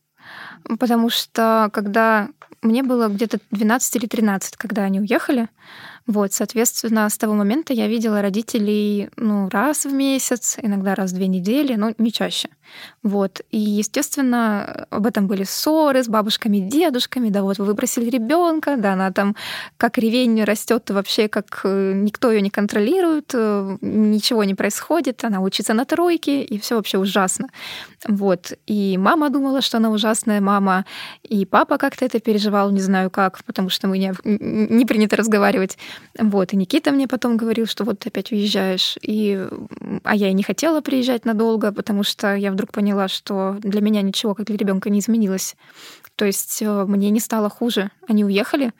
потому 0.77 1.09
что 1.09 1.71
когда 1.73 2.29
мне 2.61 2.83
было 2.83 3.07
где-то 3.07 3.39
12 3.49 3.95
или 3.95 4.05
13, 4.05 4.57
когда 4.57 4.83
они 4.83 4.99
уехали, 4.99 5.49
Вот, 6.07 6.33
соответственно, 6.33 7.09
с 7.09 7.17
того 7.17 7.33
момента 7.33 7.73
я 7.73 7.87
видела 7.87 8.21
родителей 8.21 9.09
ну, 9.17 9.49
раз 9.49 9.85
в 9.85 9.93
месяц, 9.93 10.57
иногда 10.61 10.95
раз 10.95 11.11
в 11.11 11.15
две 11.15 11.27
недели, 11.27 11.75
но 11.75 11.93
не 11.97 12.11
чаще. 12.11 12.49
Вот. 13.03 13.41
И, 13.51 13.57
естественно, 13.57 14.87
об 14.89 15.07
этом 15.07 15.27
были 15.27 15.43
ссоры 15.43 16.03
с 16.03 16.07
бабушками, 16.07 16.59
дедушками. 16.59 17.29
Да, 17.29 17.43
вот 17.43 17.57
вы 17.57 17.65
выбросили 17.65 18.09
ребенка, 18.09 18.77
да, 18.77 18.93
она 18.93 19.11
там 19.11 19.35
как 19.77 19.97
ревень 19.97 20.43
растет 20.43 20.89
вообще, 20.89 21.27
как 21.27 21.61
э, 21.63 21.93
никто 21.95 22.31
ее 22.31 22.41
не 22.41 22.49
контролирует, 22.49 23.31
э, 23.33 23.77
ничего 23.81 24.43
не 24.43 24.55
происходит, 24.55 25.23
она 25.23 25.39
учится 25.39 25.73
на 25.73 25.85
тройке, 25.85 26.43
и 26.43 26.59
все 26.59 26.75
вообще 26.75 26.97
ужасно. 26.97 27.47
Вот. 28.07 28.53
И 28.67 28.97
мама 28.97 29.29
думала, 29.29 29.61
что 29.61 29.77
она 29.77 29.89
ужасная 29.89 30.41
мама, 30.41 30.85
и 31.23 31.45
папа 31.45 31.77
как-то 31.77 32.05
это 32.05 32.19
переживал, 32.19 32.71
не 32.71 32.81
знаю 32.81 33.09
как, 33.09 33.43
потому 33.45 33.69
что 33.69 33.87
мы 33.87 33.97
не, 33.97 34.13
не 34.23 34.85
принято 34.85 35.15
разговаривать. 35.15 35.77
Вот. 36.19 36.53
И 36.53 36.57
Никита 36.57 36.91
мне 36.91 37.07
потом 37.07 37.37
говорил, 37.37 37.65
что 37.65 37.83
вот 37.83 37.99
ты 37.99 38.09
опять 38.09 38.31
уезжаешь. 38.31 38.97
И... 39.01 39.47
А 40.03 40.15
я 40.15 40.29
и 40.29 40.33
не 40.33 40.43
хотела 40.43 40.81
приезжать 40.81 41.25
надолго, 41.25 41.71
потому 41.71 42.03
что 42.03 42.35
я 42.35 42.51
вдруг 42.61 42.73
поняла, 42.73 43.07
что 43.07 43.57
для 43.59 43.81
меня 43.81 44.03
ничего, 44.03 44.35
как 44.35 44.45
для 44.45 44.55
ребенка, 44.55 44.91
не 44.91 44.99
изменилось. 44.99 45.55
То 46.15 46.25
есть 46.25 46.61
э, 46.61 46.85
мне 46.85 47.09
не 47.09 47.19
стало 47.19 47.49
хуже. 47.49 47.89
Они 48.07 48.23
уехали, 48.23 48.71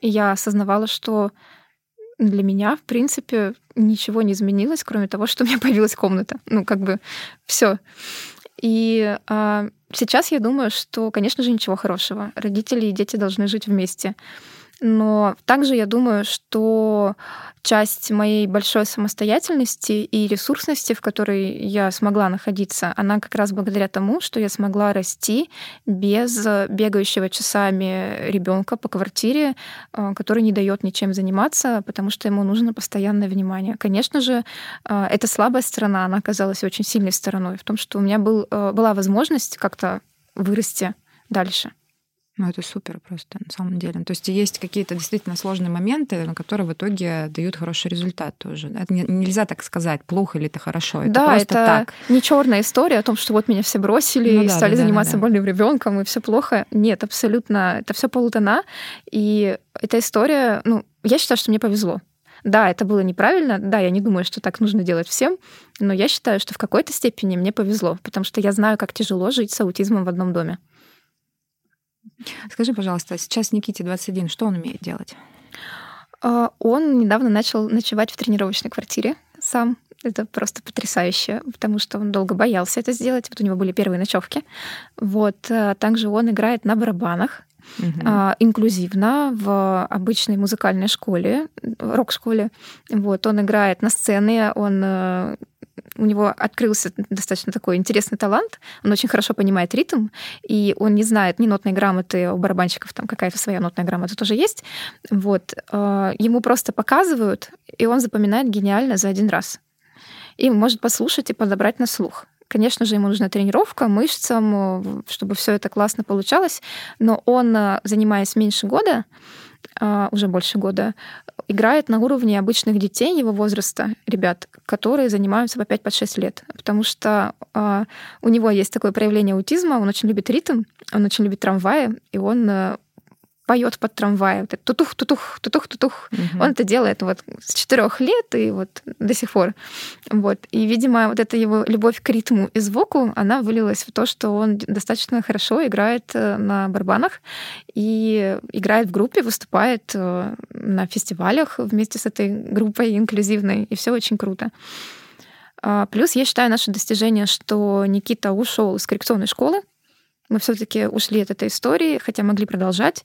и 0.00 0.08
я 0.08 0.32
осознавала, 0.32 0.86
что 0.86 1.32
для 2.18 2.42
меня, 2.42 2.76
в 2.76 2.80
принципе, 2.80 3.52
ничего 3.74 4.22
не 4.22 4.32
изменилось, 4.32 4.84
кроме 4.84 5.06
того, 5.06 5.26
что 5.26 5.44
у 5.44 5.46
меня 5.46 5.58
появилась 5.60 5.94
комната. 5.94 6.38
Ну, 6.46 6.64
как 6.64 6.78
бы 6.80 6.98
все. 7.44 7.78
И 8.62 9.18
а, 9.26 9.68
сейчас 9.92 10.32
я 10.32 10.40
думаю, 10.40 10.70
что, 10.70 11.10
конечно 11.10 11.44
же, 11.44 11.50
ничего 11.50 11.76
хорошего. 11.76 12.32
Родители 12.36 12.86
и 12.86 12.92
дети 12.92 13.16
должны 13.16 13.48
жить 13.48 13.66
вместе. 13.66 14.14
Но 14.80 15.36
также 15.46 15.74
я 15.74 15.86
думаю, 15.86 16.24
что 16.24 17.14
часть 17.62 18.10
моей 18.10 18.46
большой 18.46 18.84
самостоятельности 18.84 19.92
и 19.92 20.28
ресурсности, 20.28 20.92
в 20.92 21.00
которой 21.00 21.50
я 21.66 21.90
смогла 21.90 22.28
находиться, 22.28 22.92
она 22.94 23.18
как 23.18 23.34
раз 23.34 23.52
благодаря 23.52 23.88
тому, 23.88 24.20
что 24.20 24.38
я 24.38 24.48
смогла 24.48 24.92
расти 24.92 25.50
без 25.86 26.46
бегающего 26.68 27.30
часами 27.30 28.30
ребенка 28.30 28.76
по 28.76 28.88
квартире, 28.88 29.56
э, 29.92 30.12
который 30.14 30.42
не 30.42 30.52
дает 30.52 30.84
ничем 30.84 31.14
заниматься, 31.14 31.82
потому 31.86 32.10
что 32.10 32.28
ему 32.28 32.44
нужно 32.44 32.74
постоянное 32.74 33.28
внимание. 33.28 33.76
Конечно 33.78 34.20
же, 34.20 34.44
э, 34.88 35.06
эта 35.10 35.26
слабая 35.26 35.62
сторона, 35.62 36.04
она 36.04 36.18
оказалась 36.18 36.62
очень 36.62 36.84
сильной 36.84 37.12
стороной 37.12 37.56
в 37.56 37.64
том, 37.64 37.76
что 37.76 37.98
у 37.98 38.02
меня 38.02 38.18
был, 38.18 38.46
э, 38.50 38.72
была 38.72 38.92
возможность 38.94 39.56
как-то 39.56 40.02
вырасти 40.34 40.94
дальше. 41.30 41.72
Ну, 42.38 42.50
это 42.50 42.60
супер 42.60 43.00
просто, 43.00 43.38
на 43.44 43.50
самом 43.50 43.78
деле. 43.78 44.04
То 44.04 44.10
есть 44.10 44.28
есть 44.28 44.58
какие-то 44.58 44.94
действительно 44.94 45.36
сложные 45.36 45.70
моменты, 45.70 46.30
которые 46.34 46.66
в 46.66 46.72
итоге 46.72 47.28
дают 47.30 47.56
хороший 47.56 47.88
результат 47.88 48.36
тоже. 48.36 48.68
Это 48.68 48.92
не, 48.92 49.04
нельзя 49.04 49.46
так 49.46 49.62
сказать, 49.62 50.04
плохо 50.04 50.36
или 50.36 50.46
это 50.48 50.58
хорошо. 50.58 51.02
Это 51.02 51.12
да, 51.12 51.26
просто 51.28 51.42
это 51.42 51.54
так. 51.54 51.94
не 52.10 52.20
черная 52.20 52.60
история 52.60 52.98
о 52.98 53.02
том, 53.02 53.16
что 53.16 53.32
вот 53.32 53.48
меня 53.48 53.62
все 53.62 53.78
бросили 53.78 54.36
Ну 54.36 54.42
и 54.42 54.48
да, 54.48 54.54
стали 54.54 54.76
да, 54.76 54.82
заниматься 54.82 55.12
да, 55.12 55.18
да. 55.18 55.22
больным 55.22 55.44
ребенком, 55.46 56.00
и 56.00 56.04
все 56.04 56.20
плохо. 56.20 56.66
Нет, 56.70 57.04
абсолютно. 57.04 57.78
Это 57.80 57.94
все 57.94 58.08
полутона. 58.08 58.64
И 59.10 59.56
эта 59.72 59.98
история, 59.98 60.60
ну, 60.64 60.84
я 61.04 61.18
считаю, 61.18 61.38
что 61.38 61.50
мне 61.50 61.58
повезло. 61.58 62.02
Да, 62.44 62.70
это 62.70 62.84
было 62.84 63.00
неправильно. 63.00 63.58
Да, 63.58 63.78
я 63.78 63.88
не 63.88 64.02
думаю, 64.02 64.26
что 64.26 64.42
так 64.42 64.60
нужно 64.60 64.82
делать 64.82 65.08
всем. 65.08 65.38
Но 65.80 65.94
я 65.94 66.06
считаю, 66.06 66.38
что 66.38 66.52
в 66.52 66.58
какой-то 66.58 66.92
степени 66.92 67.36
мне 67.36 67.50
повезло, 67.50 67.98
потому 68.02 68.24
что 68.24 68.42
я 68.42 68.52
знаю, 68.52 68.76
как 68.76 68.92
тяжело 68.92 69.30
жить 69.30 69.52
с 69.52 69.60
аутизмом 69.62 70.04
в 70.04 70.08
одном 70.08 70.34
доме. 70.34 70.58
Скажи, 72.50 72.72
пожалуйста, 72.72 73.14
а 73.14 73.18
сейчас 73.18 73.52
Никите 73.52 73.84
21, 73.84 74.28
что 74.28 74.46
он 74.46 74.54
умеет 74.56 74.80
делать? 74.80 75.14
А, 76.22 76.50
Он 76.58 76.98
недавно 76.98 77.28
начал 77.28 77.68
ночевать 77.68 78.10
в 78.10 78.16
тренировочной 78.16 78.70
квартире 78.70 79.16
сам. 79.40 79.76
Это 80.02 80.26
просто 80.26 80.62
потрясающе, 80.62 81.42
потому 81.52 81.78
что 81.78 81.98
он 81.98 82.12
долго 82.12 82.34
боялся 82.34 82.80
это 82.80 82.92
сделать. 82.92 83.28
Вот 83.30 83.40
у 83.40 83.44
него 83.44 83.56
были 83.56 83.72
первые 83.72 83.98
ночевки. 83.98 84.44
Вот. 84.96 85.36
а 85.50 85.74
Также 85.74 86.08
он 86.08 86.30
играет 86.30 86.64
на 86.64 86.76
барабанах 86.76 87.42
А, 88.04 88.36
инклюзивно 88.38 89.32
в 89.34 89.86
обычной 89.86 90.36
музыкальной 90.36 90.88
школе, 90.88 91.48
рок-школе. 91.78 92.50
Вот. 92.90 93.26
Он 93.26 93.40
играет 93.40 93.82
на 93.82 93.90
сцене, 93.90 94.52
он 94.54 94.82
э, 94.84 95.36
у 95.98 96.06
него 96.06 96.28
открылся 96.36 96.92
достаточно 97.10 97.52
такой 97.52 97.76
интересный 97.76 98.18
талант. 98.18 98.60
Он 98.84 98.92
очень 98.92 99.08
хорошо 99.08 99.34
понимает 99.34 99.74
ритм, 99.74 100.08
и 100.46 100.74
он 100.78 100.94
не 100.94 101.02
знает 101.02 101.38
ни 101.38 101.46
нотной 101.46 101.72
грамоты, 101.72 102.30
у 102.30 102.36
барабанщиков 102.36 102.92
там 102.92 103.06
какая-то 103.06 103.38
своя 103.38 103.60
нотная 103.60 103.84
грамота 103.84 104.16
тоже 104.16 104.34
есть. 104.34 104.64
Вот. 105.10 105.54
А, 105.70 106.12
Ему 106.18 106.40
просто 106.40 106.72
показывают, 106.72 107.50
и 107.76 107.86
он 107.86 108.00
запоминает 108.00 108.48
гениально 108.48 108.96
за 108.96 109.08
один 109.08 109.28
раз. 109.28 109.60
И 110.36 110.50
может 110.50 110.80
послушать 110.80 111.30
и 111.30 111.34
подобрать 111.34 111.78
на 111.78 111.86
слух. 111.86 112.26
Конечно 112.48 112.86
же, 112.86 112.94
ему 112.94 113.08
нужна 113.08 113.28
тренировка 113.28 113.88
мышцам, 113.88 114.54
э, 114.54 115.02
чтобы 115.08 115.34
все 115.34 115.52
это 115.52 115.68
классно 115.68 116.04
получалось, 116.04 116.62
но 116.98 117.22
он, 117.24 117.56
э, 117.56 117.80
занимаясь 117.84 118.36
меньше 118.36 118.66
года, 118.66 119.04
а, 119.80 120.08
уже 120.12 120.28
больше 120.28 120.58
года, 120.58 120.94
играет 121.48 121.88
на 121.88 121.98
уровне 121.98 122.38
обычных 122.38 122.78
детей 122.78 123.18
его 123.18 123.32
возраста, 123.32 123.90
ребят, 124.06 124.48
которые 124.64 125.10
занимаются 125.10 125.58
по 125.58 125.64
5-6 125.64 126.18
лет. 126.18 126.44
Потому 126.54 126.82
что 126.82 127.34
у 128.22 128.28
него 128.28 128.50
есть 128.50 128.72
такое 128.72 128.92
проявление 128.92 129.34
аутизма, 129.34 129.74
он 129.74 129.88
очень 129.88 130.08
любит 130.08 130.30
ритм, 130.30 130.62
он 130.92 131.04
очень 131.04 131.24
любит 131.24 131.40
трамваи, 131.40 131.90
и 132.12 132.18
он 132.18 132.48
э, 132.48 132.76
поет 133.46 133.78
под 133.78 133.94
трамвай. 133.94 134.40
Вот 134.40 134.52
это 134.52 134.62
тутух, 134.62 134.94
тутух, 134.94 135.38
тутух, 135.40 135.68
тутух. 135.68 136.08
Мгм. 136.10 136.40
Он 136.40 136.50
это 136.50 136.64
делает 136.64 137.02
вот 137.02 137.24
с 137.40 137.54
четырех 137.54 138.00
лет 138.00 138.34
и 138.34 138.50
вот 138.50 138.82
до 138.98 139.14
сих 139.14 139.30
пор. 139.30 139.54
Вот. 140.10 140.38
И, 140.50 140.66
видимо, 140.66 141.08
вот 141.08 141.20
эта 141.20 141.36
его 141.36 141.64
любовь 141.66 142.02
к 142.02 142.08
ритму 142.10 142.50
и 142.52 142.60
звуку, 142.60 143.12
она 143.16 143.42
вылилась 143.42 143.84
в 143.84 143.92
то, 143.92 144.04
что 144.04 144.30
он 144.30 144.58
достаточно 144.58 145.22
хорошо 145.22 145.64
играет 145.64 146.10
э, 146.14 146.36
на 146.36 146.68
барабанах 146.68 147.20
и 147.74 148.38
играет 148.52 148.88
в 148.88 148.90
группе, 148.90 149.22
выступает 149.22 149.92
э, 149.94 150.34
на 150.50 150.86
фестивалях 150.86 151.58
вместе 151.58 151.98
с 151.98 152.06
этой 152.06 152.28
группой 152.28 152.96
инклюзивной, 152.96 153.64
и 153.64 153.76
все 153.76 153.92
очень 153.92 154.18
круто. 154.18 154.50
А, 155.62 155.86
Плюс 155.86 156.12
я 156.16 156.24
считаю 156.24 156.50
наше 156.50 156.70
достижение, 156.70 157.26
что 157.26 157.84
Никита 157.86 158.32
ушел 158.32 158.76
из 158.76 158.86
коррекционной 158.86 159.26
школы, 159.26 159.62
мы 160.28 160.38
все-таки 160.38 160.86
ушли 160.86 161.20
от 161.22 161.30
этой 161.30 161.48
истории, 161.48 161.98
хотя 161.98 162.22
могли 162.22 162.46
продолжать, 162.46 163.04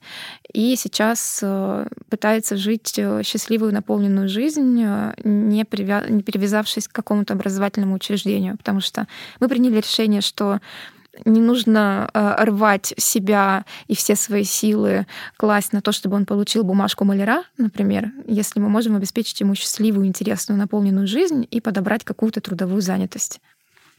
и 0.52 0.76
сейчас 0.76 1.40
э, 1.42 1.86
пытается 2.08 2.56
жить 2.56 2.94
э, 2.96 3.22
счастливую, 3.24 3.72
наполненную 3.72 4.28
жизнь, 4.28 4.82
э, 4.84 5.14
не, 5.24 5.64
привя... 5.64 6.04
не 6.08 6.22
привязавшись 6.22 6.88
к 6.88 6.92
какому-то 6.92 7.34
образовательному 7.34 7.94
учреждению, 7.94 8.56
потому 8.56 8.80
что 8.80 9.06
мы 9.40 9.48
приняли 9.48 9.76
решение, 9.76 10.20
что 10.20 10.60
не 11.26 11.42
нужно 11.42 12.08
рвать 12.14 12.94
себя 12.96 13.66
и 13.86 13.94
все 13.94 14.16
свои 14.16 14.44
силы 14.44 15.06
класть 15.36 15.74
на 15.74 15.82
то, 15.82 15.92
чтобы 15.92 16.16
он 16.16 16.24
получил 16.24 16.64
бумажку 16.64 17.04
маляра, 17.04 17.44
например, 17.58 18.12
если 18.26 18.60
мы 18.60 18.70
можем 18.70 18.96
обеспечить 18.96 19.38
ему 19.40 19.54
счастливую, 19.54 20.06
интересную, 20.06 20.58
наполненную 20.58 21.06
жизнь 21.06 21.46
и 21.50 21.60
подобрать 21.60 22.02
какую-то 22.04 22.40
трудовую 22.40 22.80
занятость. 22.80 23.40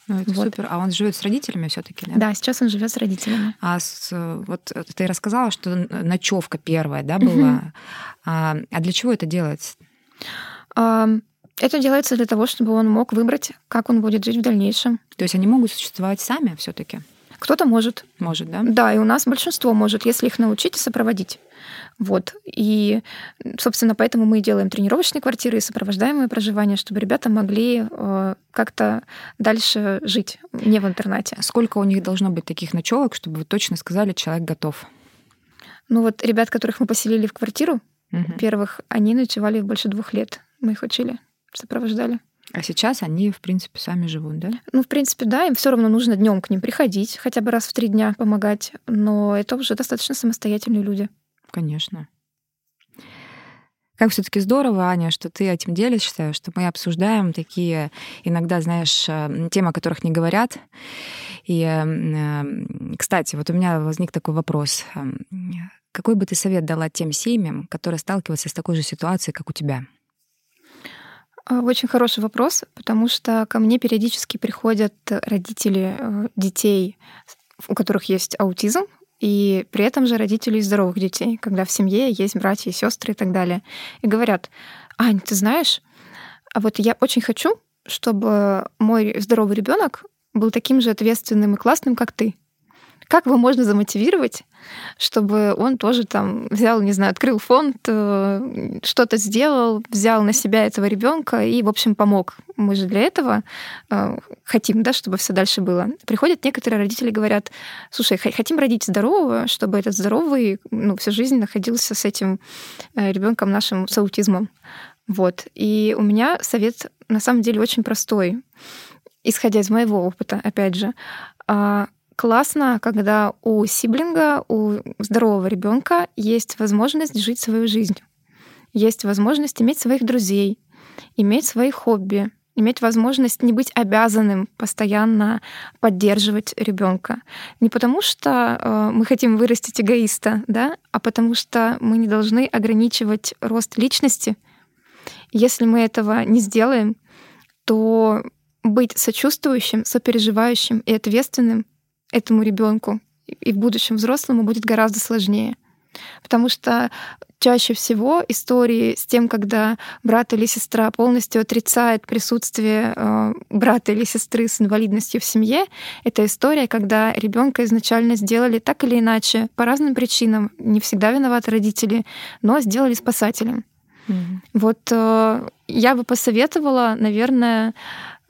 Ну, 0.07 0.19
это 0.19 0.31
Вот. 0.33 0.45
супер. 0.45 0.67
А 0.69 0.77
он 0.79 0.91
живет 0.91 1.15
с 1.15 1.21
родителями 1.21 1.67
все-таки, 1.67 2.05
да? 2.07 2.13
Да, 2.15 2.33
сейчас 2.33 2.61
он 2.61 2.69
живет 2.69 2.91
с 2.91 2.97
родителями. 2.97 3.55
А 3.61 3.79
с, 3.79 4.09
вот 4.11 4.71
ты 4.95 5.07
рассказала, 5.07 5.49
что 5.51 5.87
ночевка 5.89 6.57
первая, 6.57 7.03
да, 7.03 7.19
была. 7.19 7.73
А, 8.25 8.57
а 8.71 8.79
для 8.81 8.91
чего 8.91 9.13
это 9.13 9.25
делается? 9.25 9.75
А, 10.75 11.07
Это 11.61 11.79
делается 11.79 12.15
для 12.15 12.25
того, 12.25 12.47
чтобы 12.47 12.73
он 12.73 12.89
мог 12.89 13.13
выбрать, 13.13 13.51
как 13.67 13.89
он 13.89 14.01
будет 14.01 14.25
жить 14.25 14.37
в 14.37 14.41
дальнейшем. 14.41 14.99
То 15.15 15.23
есть 15.23 15.35
они 15.35 15.47
могут 15.47 15.71
существовать 15.71 16.19
сами 16.19 16.55
все-таки? 16.57 16.99
Кто-то 17.43 17.65
может. 17.65 18.05
Может, 18.19 18.49
да? 18.49 18.61
Да, 18.63 18.93
и 18.93 18.97
у 18.97 19.03
нас 19.03 19.25
большинство 19.25 19.73
может, 19.73 20.05
если 20.05 20.27
их 20.27 20.39
научить 20.39 20.77
и 20.77 20.79
сопроводить. 20.79 21.39
Вот. 21.99 22.35
И, 22.45 23.01
собственно, 23.59 23.95
поэтому 23.95 24.23
мы 24.23 24.39
и 24.39 24.41
делаем 24.41 24.69
тренировочные 24.69 25.21
квартиры 25.21 25.57
и 25.57 25.59
сопровождаемое 25.59 26.29
проживание, 26.29 26.77
чтобы 26.77 27.01
ребята 27.01 27.29
могли 27.29 27.85
э, 27.91 28.35
как-то 28.51 29.03
дальше 29.39 29.99
жить, 30.03 30.39
не 30.53 30.79
в 30.79 30.87
интернате. 30.87 31.35
Сколько 31.41 31.79
у 31.79 31.83
них 31.83 32.01
должно 32.01 32.29
быть 32.29 32.45
таких 32.45 32.73
ночевок, 32.73 33.13
чтобы 33.13 33.39
вы 33.39 33.43
точно 33.43 33.75
сказали, 33.75 34.13
человек 34.13 34.45
готов? 34.45 34.85
Ну 35.89 36.01
вот 36.01 36.23
ребят, 36.23 36.49
которых 36.49 36.79
мы 36.79 36.85
поселили 36.85 37.27
в 37.27 37.33
квартиру, 37.33 37.81
Мгм. 38.11 38.37
первых, 38.37 38.79
они 38.87 39.15
ночевали 39.15 39.59
больше 39.59 39.89
двух 39.89 40.13
лет. 40.13 40.39
Мы 40.61 40.71
их 40.71 40.81
учили, 40.81 41.19
сопровождали. 41.53 42.19
А 42.53 42.61
сейчас 42.61 43.01
они, 43.01 43.31
в 43.31 43.41
принципе, 43.41 43.79
сами 43.79 44.05
живут, 44.05 44.37
да? 44.37 44.51
Ну, 44.71 44.83
в 44.83 44.87
принципе, 44.87 45.25
да, 45.25 45.45
им 45.45 45.55
все 45.55 45.71
равно 45.71 45.89
нужно 45.89 46.15
днем 46.15 46.39
к 46.39 46.51
ним 46.51 46.61
приходить, 46.61 47.17
хотя 47.17 47.41
бы 47.41 47.49
раз 47.49 47.65
в 47.65 47.73
три 47.73 47.87
дня 47.87 48.13
помогать, 48.15 48.73
но 48.85 49.35
это 49.35 49.55
уже 49.55 49.73
достаточно 49.73 50.13
самостоятельные 50.13 50.83
люди. 50.83 51.09
Конечно. 51.49 52.07
Как 53.95 54.11
все-таки 54.11 54.39
здорово, 54.39 54.87
Аня, 54.87 55.09
что 55.09 55.31
ты 55.31 55.49
этим 55.49 55.73
делишься, 55.73 56.31
что 56.33 56.51
мы 56.55 56.67
обсуждаем 56.67 57.33
такие 57.33 57.91
иногда, 58.23 58.61
знаешь, 58.61 59.05
э, 59.09 59.49
темы, 59.49 59.69
о 59.69 59.73
которых 59.73 60.03
не 60.03 60.11
говорят. 60.11 60.59
И, 61.45 61.61
э, 61.61 62.43
кстати, 62.99 63.35
вот 63.35 63.49
у 63.49 63.53
меня 63.53 63.79
возник 63.79 64.11
такой 64.11 64.35
вопрос. 64.35 64.85
какой 65.91 66.15
бы 66.15 66.25
ты 66.25 66.35
совет 66.35 66.65
дала 66.65 66.89
тем 66.89 67.11
семьям, 67.11 67.67
которые 67.67 67.99
сталкиваются 67.99 68.49
с 68.49 68.53
такой 68.53 68.75
же 68.75 68.81
ситуацией, 68.81 69.33
как 69.33 69.49
у 69.49 69.53
тебя? 69.53 69.85
А, 71.45 71.59
очень 71.61 71.87
хороший 71.87 72.19
вопрос, 72.21 72.63
потому 72.73 73.07
что 73.07 73.45
ко 73.49 73.59
мне 73.59 73.77
периодически 73.79 74.37
приходят 74.37 74.93
родители 75.09 75.95
э, 75.97 76.27
детей, 76.35 76.97
у 77.67 77.75
которых 77.75 78.05
есть 78.05 78.35
аутизм, 78.39 78.83
и 79.19 79.65
при 79.71 79.85
этом 79.85 80.05
же 80.05 80.17
родители 80.17 80.59
здоровых 80.59 80.99
детей, 80.99 81.37
когда 81.37 81.65
в 81.65 81.71
семье 81.71 82.11
есть 82.11 82.35
братья 82.35 82.69
и 82.69 82.73
сестры 82.73 83.13
и 83.13 83.15
так 83.15 83.31
далее. 83.31 83.61
И 84.01 84.07
говорят, 84.07 84.49
Ань, 84.97 85.19
ты 85.19 85.35
знаешь, 85.35 85.81
а 86.53 86.59
вот 86.59 86.79
я 86.79 86.97
очень 86.99 87.21
хочу, 87.21 87.59
чтобы 87.85 88.67
мой 88.79 89.15
здоровый 89.19 89.55
ребенок 89.55 90.03
был 90.33 90.51
таким 90.51 90.81
же 90.81 90.89
ответственным 90.89 91.55
и 91.55 91.57
классным, 91.57 91.95
как 91.95 92.11
ты. 92.11 92.35
Как 93.13 93.27
его 93.27 93.37
можно 93.37 93.63
замотивировать, 93.63 94.41
чтобы 94.97 95.53
он 95.55 95.77
тоже 95.77 96.03
там 96.03 96.47
взял, 96.49 96.81
не 96.81 96.93
знаю, 96.93 97.11
открыл 97.11 97.37
фонд, 97.37 97.77
э, 97.87 98.79
что-то 98.81 99.17
сделал, 99.17 99.83
взял 99.87 100.23
на 100.23 100.33
себя 100.33 100.65
этого 100.65 100.85
ребенка 100.85 101.45
и, 101.45 101.61
в 101.61 101.69
общем, 101.69 101.93
помог. 101.93 102.35
Мы 102.57 102.73
же 102.73 102.87
для 102.87 103.01
этого 103.01 103.43
э, 103.91 104.17
хотим, 104.43 104.81
да, 104.81 104.93
чтобы 104.93 105.17
все 105.17 105.31
дальше 105.31 105.61
было. 105.61 105.89
Приходят 106.07 106.43
некоторые 106.43 106.79
родители 106.79 107.11
говорят, 107.11 107.51
слушай, 107.91 108.17
хотим 108.17 108.57
родить 108.57 108.85
здорового, 108.85 109.45
чтобы 109.45 109.77
этот 109.77 109.93
здоровый 109.93 110.57
ну, 110.71 110.95
всю 110.95 111.11
жизнь 111.11 111.37
находился 111.37 111.93
с 111.93 112.05
этим 112.05 112.39
э, 112.95 113.11
ребенком 113.11 113.51
нашим 113.51 113.87
с 113.87 113.95
аутизмом. 113.95 114.49
Вот. 115.07 115.45
И 115.53 115.95
у 115.95 116.01
меня 116.01 116.39
совет 116.41 116.91
на 117.09 117.19
самом 117.19 117.43
деле 117.43 117.61
очень 117.61 117.83
простой, 117.83 118.41
исходя 119.23 119.59
из 119.59 119.69
моего 119.69 120.03
опыта, 120.03 120.41
опять 120.43 120.73
же 120.73 120.93
а, 121.47 121.89
классно, 122.23 122.79
когда 122.81 123.33
у 123.41 123.65
сиблинга, 123.65 124.45
у 124.47 124.77
здорового 124.97 125.45
ребенка 125.47 126.07
есть 126.15 126.57
возможность 126.57 127.19
жить 127.19 127.37
свою 127.37 127.67
жизнь, 127.67 127.97
есть 128.71 129.03
возможность 129.03 129.61
иметь 129.61 129.77
своих 129.77 130.05
друзей, 130.05 130.57
иметь 131.17 131.45
свои 131.45 131.69
хобби, 131.69 132.31
иметь 132.55 132.79
возможность 132.79 133.43
не 133.43 133.51
быть 133.51 133.73
обязанным 133.75 134.47
постоянно 134.55 135.41
поддерживать 135.81 136.53
ребенка. 136.55 137.23
Не 137.59 137.67
потому 137.67 138.01
что 138.01 138.57
э, 138.57 138.91
мы 138.93 139.03
хотим 139.03 139.35
вырастить 139.35 139.81
эгоиста, 139.81 140.43
да, 140.47 140.77
а 140.93 141.01
потому 141.01 141.35
что 141.35 141.75
мы 141.81 141.97
не 141.97 142.07
должны 142.07 142.45
ограничивать 142.45 143.33
рост 143.41 143.77
личности. 143.77 144.37
Если 145.33 145.65
мы 145.65 145.81
этого 145.81 146.23
не 146.23 146.39
сделаем, 146.39 146.95
то 147.65 148.23
быть 148.63 148.97
сочувствующим, 148.97 149.83
сопереживающим 149.83 150.79
и 150.85 150.93
ответственным 150.93 151.65
этому 152.13 152.43
ребенку 152.43 152.99
и 153.27 153.51
в 153.51 153.57
будущем 153.57 153.95
взрослому 153.97 154.43
будет 154.43 154.63
гораздо 154.63 154.99
сложнее. 154.99 155.55
Потому 156.21 156.49
что 156.49 156.89
чаще 157.39 157.73
всего 157.73 158.23
истории 158.27 158.95
с 158.97 159.05
тем, 159.05 159.27
когда 159.27 159.77
брат 160.01 160.33
или 160.33 160.45
сестра 160.45 160.89
полностью 160.91 161.41
отрицает 161.41 162.07
присутствие 162.07 162.93
э, 162.95 163.33
брата 163.49 163.91
или 163.91 164.05
сестры 164.05 164.47
с 164.47 164.61
инвалидностью 164.61 165.19
в 165.19 165.25
семье, 165.25 165.65
это 166.03 166.25
история, 166.25 166.67
когда 166.67 167.11
ребенка 167.13 167.65
изначально 167.65 168.15
сделали 168.15 168.59
так 168.59 168.83
или 168.85 168.99
иначе 168.99 169.49
по 169.55 169.65
разным 169.65 169.93
причинам, 169.93 170.51
не 170.57 170.79
всегда 170.79 171.11
виноваты 171.11 171.51
родители, 171.51 172.05
но 172.41 172.61
сделали 172.61 172.93
спасателем. 172.93 173.65
Mm-hmm. 174.07 174.37
Вот 174.53 174.79
э, 174.91 175.49
я 175.67 175.95
бы 175.95 176.03
посоветовала, 176.03 176.95
наверное, 176.97 177.73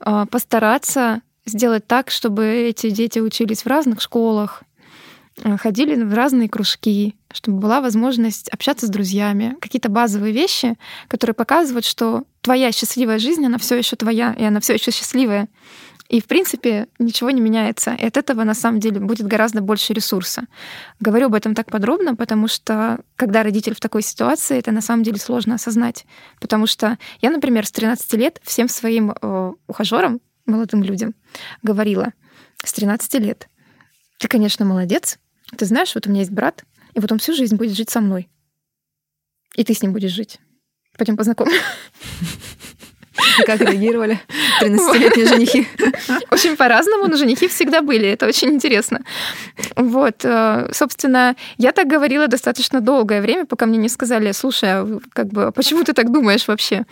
э, 0.00 0.26
постараться 0.30 1.22
сделать 1.46 1.86
так, 1.86 2.10
чтобы 2.10 2.46
эти 2.46 2.90
дети 2.90 3.18
учились 3.18 3.64
в 3.64 3.66
разных 3.66 4.00
школах, 4.00 4.62
э, 5.42 5.56
ходили 5.56 6.02
в 6.02 6.14
разные 6.14 6.48
кружки, 6.48 7.16
чтобы 7.32 7.58
была 7.58 7.80
возможность 7.80 8.48
общаться 8.48 8.86
с 8.86 8.90
друзьями, 8.90 9.56
какие-то 9.60 9.88
базовые 9.88 10.32
вещи, 10.32 10.76
которые 11.08 11.34
показывают, 11.34 11.84
что 11.84 12.24
твоя 12.40 12.72
счастливая 12.72 13.18
жизнь, 13.18 13.44
она 13.44 13.58
все 13.58 13.76
еще 13.76 13.96
твоя, 13.96 14.34
и 14.38 14.44
она 14.44 14.60
все 14.60 14.74
еще 14.74 14.90
счастливая. 14.90 15.48
И, 16.10 16.20
в 16.20 16.26
принципе, 16.26 16.86
ничего 16.98 17.30
не 17.30 17.40
меняется. 17.40 17.94
И 17.94 18.04
от 18.04 18.16
этого, 18.18 18.44
на 18.44 18.54
самом 18.54 18.78
деле, 18.78 19.00
будет 19.00 19.26
гораздо 19.26 19.62
больше 19.62 19.94
ресурса. 19.94 20.46
Говорю 21.00 21.26
об 21.26 21.34
этом 21.34 21.54
так 21.54 21.70
подробно, 21.70 22.14
потому 22.14 22.46
что, 22.46 23.00
когда 23.16 23.42
родитель 23.42 23.74
в 23.74 23.80
такой 23.80 24.02
ситуации, 24.02 24.58
это 24.58 24.70
на 24.70 24.82
самом 24.82 25.02
деле 25.02 25.18
сложно 25.18 25.54
осознать. 25.54 26.04
Потому 26.40 26.66
что 26.66 26.98
я, 27.22 27.30
например, 27.30 27.66
с 27.66 27.72
13 27.72 28.12
лет 28.14 28.40
всем 28.44 28.68
своим 28.68 29.12
э, 29.12 29.52
ухажерам 29.66 30.20
молодым 30.46 30.82
людям 30.82 31.14
говорила 31.62 32.12
с 32.64 32.72
13 32.72 33.14
лет. 33.14 33.48
Ты, 34.18 34.28
конечно, 34.28 34.64
молодец. 34.64 35.18
Ты 35.56 35.66
знаешь, 35.66 35.94
вот 35.94 36.06
у 36.06 36.10
меня 36.10 36.20
есть 36.20 36.32
брат, 36.32 36.64
и 36.94 37.00
вот 37.00 37.10
он 37.12 37.18
всю 37.18 37.34
жизнь 37.34 37.56
будет 37.56 37.76
жить 37.76 37.90
со 37.90 38.00
мной. 38.00 38.28
И 39.54 39.64
ты 39.64 39.74
с 39.74 39.82
ним 39.82 39.92
будешь 39.92 40.12
жить. 40.12 40.40
Пойдем 40.96 41.16
познакомимся. 41.16 41.60
И 43.40 43.42
как 43.46 43.60
реагировали 43.60 44.20
13-летние 44.62 45.26
женихи? 45.28 45.68
Очень 46.30 46.56
по-разному, 46.56 47.06
но 47.06 47.16
женихи 47.16 47.48
всегда 47.48 47.80
были. 47.80 48.08
Это 48.08 48.26
очень 48.26 48.50
интересно. 48.50 49.00
Вот, 49.76 50.24
э, 50.24 50.68
собственно, 50.72 51.36
я 51.58 51.72
так 51.72 51.86
говорила 51.86 52.28
достаточно 52.28 52.80
долгое 52.80 53.20
время, 53.20 53.44
пока 53.44 53.66
мне 53.66 53.78
не 53.78 53.88
сказали, 53.88 54.32
слушай, 54.32 54.70
а 54.70 55.00
как 55.12 55.28
бы, 55.28 55.44
а 55.44 55.52
почему 55.52 55.84
ты 55.84 55.92
так 55.92 56.12
думаешь 56.12 56.48
вообще? 56.48 56.84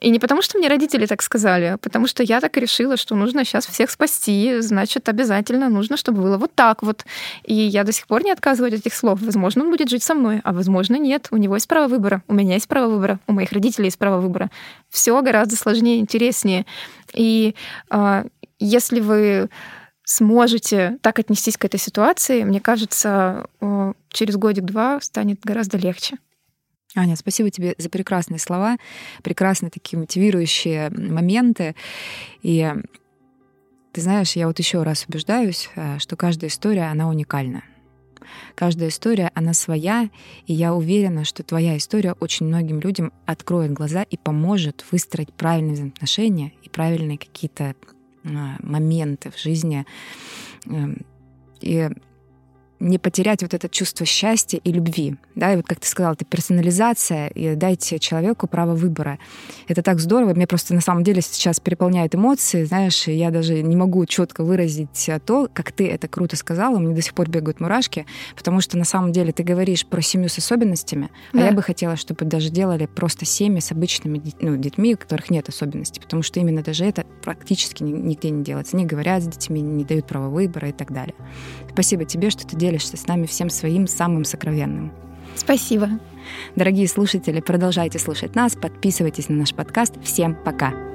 И 0.00 0.10
не 0.10 0.18
потому, 0.18 0.42
что 0.42 0.58
мне 0.58 0.68
родители 0.68 1.06
так 1.06 1.22
сказали, 1.22 1.64
а 1.64 1.78
потому 1.78 2.06
что 2.06 2.22
я 2.22 2.40
так 2.40 2.56
решила, 2.56 2.96
что 2.96 3.14
нужно 3.14 3.44
сейчас 3.44 3.66
всех 3.66 3.90
спасти, 3.90 4.60
значит, 4.60 5.08
обязательно 5.08 5.68
нужно, 5.68 5.96
чтобы 5.96 6.22
было 6.22 6.38
вот 6.38 6.54
так 6.54 6.82
вот. 6.82 7.04
И 7.44 7.54
я 7.54 7.84
до 7.84 7.92
сих 7.92 8.06
пор 8.06 8.24
не 8.24 8.30
отказываю 8.30 8.72
от 8.72 8.80
этих 8.80 8.94
слов. 8.94 9.20
Возможно, 9.20 9.64
он 9.64 9.70
будет 9.70 9.90
жить 9.90 10.02
со 10.02 10.14
мной, 10.14 10.40
а 10.42 10.52
возможно, 10.52 10.96
нет. 10.96 11.28
У 11.30 11.36
него 11.36 11.54
есть 11.54 11.68
право 11.68 11.88
выбора, 11.88 12.22
у 12.28 12.34
меня 12.34 12.54
есть 12.54 12.68
право 12.68 12.90
выбора, 12.90 13.20
у 13.26 13.32
моих 13.32 13.52
родителей 13.52 13.86
есть 13.86 13.98
право 13.98 14.20
выбора. 14.20 14.50
Все 14.88 15.20
гораздо 15.20 15.56
сложнее, 15.56 16.00
интереснее. 16.00 16.64
И 17.12 17.54
э, 17.90 18.24
если 18.58 19.00
вы 19.00 19.50
сможете 20.04 20.98
так 21.02 21.18
отнестись 21.18 21.56
к 21.56 21.64
этой 21.64 21.78
ситуации, 21.78 22.42
мне 22.42 22.60
кажется, 22.60 23.46
через 24.08 24.36
годик-два 24.36 25.00
станет 25.00 25.40
гораздо 25.44 25.78
легче. 25.78 26.16
Аня, 26.96 27.14
спасибо 27.14 27.50
тебе 27.50 27.74
за 27.78 27.88
прекрасные 27.88 28.40
слова, 28.40 28.76
прекрасные 29.22 29.70
такие 29.70 29.98
мотивирующие 29.98 30.90
моменты. 30.90 31.76
И 32.42 32.68
ты 33.92 34.00
знаешь, 34.00 34.32
я 34.32 34.48
вот 34.48 34.58
еще 34.58 34.82
раз 34.82 35.06
убеждаюсь, 35.08 35.70
э, 35.76 35.98
что 35.98 36.16
каждая 36.16 36.50
история, 36.50 36.90
она 36.90 37.08
уникальна. 37.08 37.62
Каждая 38.54 38.88
история, 38.88 39.30
она 39.34 39.52
своя, 39.54 40.10
и 40.46 40.52
я 40.52 40.74
уверена, 40.74 41.24
что 41.24 41.42
твоя 41.42 41.76
история 41.76 42.12
очень 42.20 42.46
многим 42.46 42.80
людям 42.80 43.12
откроет 43.24 43.72
глаза 43.72 44.02
и 44.02 44.16
поможет 44.16 44.84
выстроить 44.90 45.32
правильные 45.32 45.74
взаимоотношения 45.74 46.52
и 46.62 46.68
правильные 46.68 47.18
какие-то 47.18 47.74
э, 48.24 48.28
моменты 48.60 49.30
в 49.30 49.38
жизни. 49.38 49.86
Эм, 50.66 51.04
и 51.60 51.88
не 52.80 52.98
потерять 52.98 53.42
вот 53.42 53.54
это 53.54 53.68
чувство 53.68 54.06
счастья 54.06 54.58
и 54.58 54.72
любви. 54.72 55.16
Да, 55.34 55.52
и 55.52 55.56
вот 55.56 55.66
как 55.66 55.80
ты 55.80 55.86
сказала, 55.86 56.14
это 56.14 56.24
персонализация, 56.24 57.28
и 57.28 57.54
дайте 57.54 57.98
человеку 57.98 58.46
право 58.46 58.74
выбора. 58.74 59.18
Это 59.68 59.82
так 59.82 60.00
здорово. 60.00 60.34
Мне 60.34 60.46
просто 60.46 60.74
на 60.74 60.80
самом 60.80 61.04
деле 61.04 61.20
сейчас 61.20 61.60
переполняют 61.60 62.14
эмоции, 62.14 62.64
знаешь, 62.64 63.06
и 63.06 63.12
я 63.12 63.30
даже 63.30 63.62
не 63.62 63.76
могу 63.76 64.04
четко 64.06 64.42
выразить 64.42 65.10
то, 65.26 65.48
как 65.52 65.72
ты 65.72 65.88
это 65.88 66.08
круто 66.08 66.36
сказала. 66.36 66.76
У 66.76 66.80
меня 66.80 66.94
до 66.94 67.02
сих 67.02 67.14
пор 67.14 67.28
бегают 67.28 67.60
мурашки, 67.60 68.06
потому 68.34 68.60
что 68.60 68.78
на 68.78 68.84
самом 68.84 69.12
деле 69.12 69.32
ты 69.32 69.42
говоришь 69.42 69.86
про 69.86 70.00
семью 70.00 70.28
с 70.28 70.38
особенностями, 70.38 71.10
да. 71.32 71.42
а 71.42 71.46
я 71.46 71.52
бы 71.52 71.62
хотела, 71.62 71.96
чтобы 71.96 72.24
даже 72.24 72.50
делали 72.50 72.86
просто 72.86 73.24
семьи 73.24 73.60
с 73.60 73.72
обычными 73.72 74.22
ну, 74.40 74.56
детьми, 74.56 74.94
у 74.94 74.98
которых 74.98 75.30
нет 75.30 75.48
особенностей, 75.48 76.00
потому 76.00 76.22
что 76.22 76.40
именно 76.40 76.62
даже 76.62 76.84
это 76.86 77.04
практически 77.22 77.82
нигде 77.82 78.30
не 78.30 78.42
делается. 78.42 78.76
Не 78.76 78.86
говорят 78.86 79.22
с 79.22 79.26
детьми, 79.26 79.60
не 79.60 79.84
дают 79.84 80.06
права 80.06 80.28
выбора 80.28 80.70
и 80.70 80.72
так 80.72 80.92
далее. 80.92 81.14
Спасибо 81.72 82.04
тебе, 82.04 82.30
что 82.30 82.46
ты 82.46 82.56
делаешь 82.56 82.69
делишься 82.70 82.96
с 82.96 83.06
нами 83.06 83.26
всем 83.26 83.50
своим 83.50 83.86
самым 83.86 84.24
сокровенным. 84.24 84.92
Спасибо. 85.34 85.88
Дорогие 86.54 86.86
слушатели, 86.86 87.40
продолжайте 87.40 87.98
слушать 87.98 88.34
нас, 88.34 88.54
подписывайтесь 88.54 89.28
на 89.28 89.36
наш 89.36 89.54
подкаст. 89.54 89.94
Всем 90.04 90.36
пока! 90.44 90.89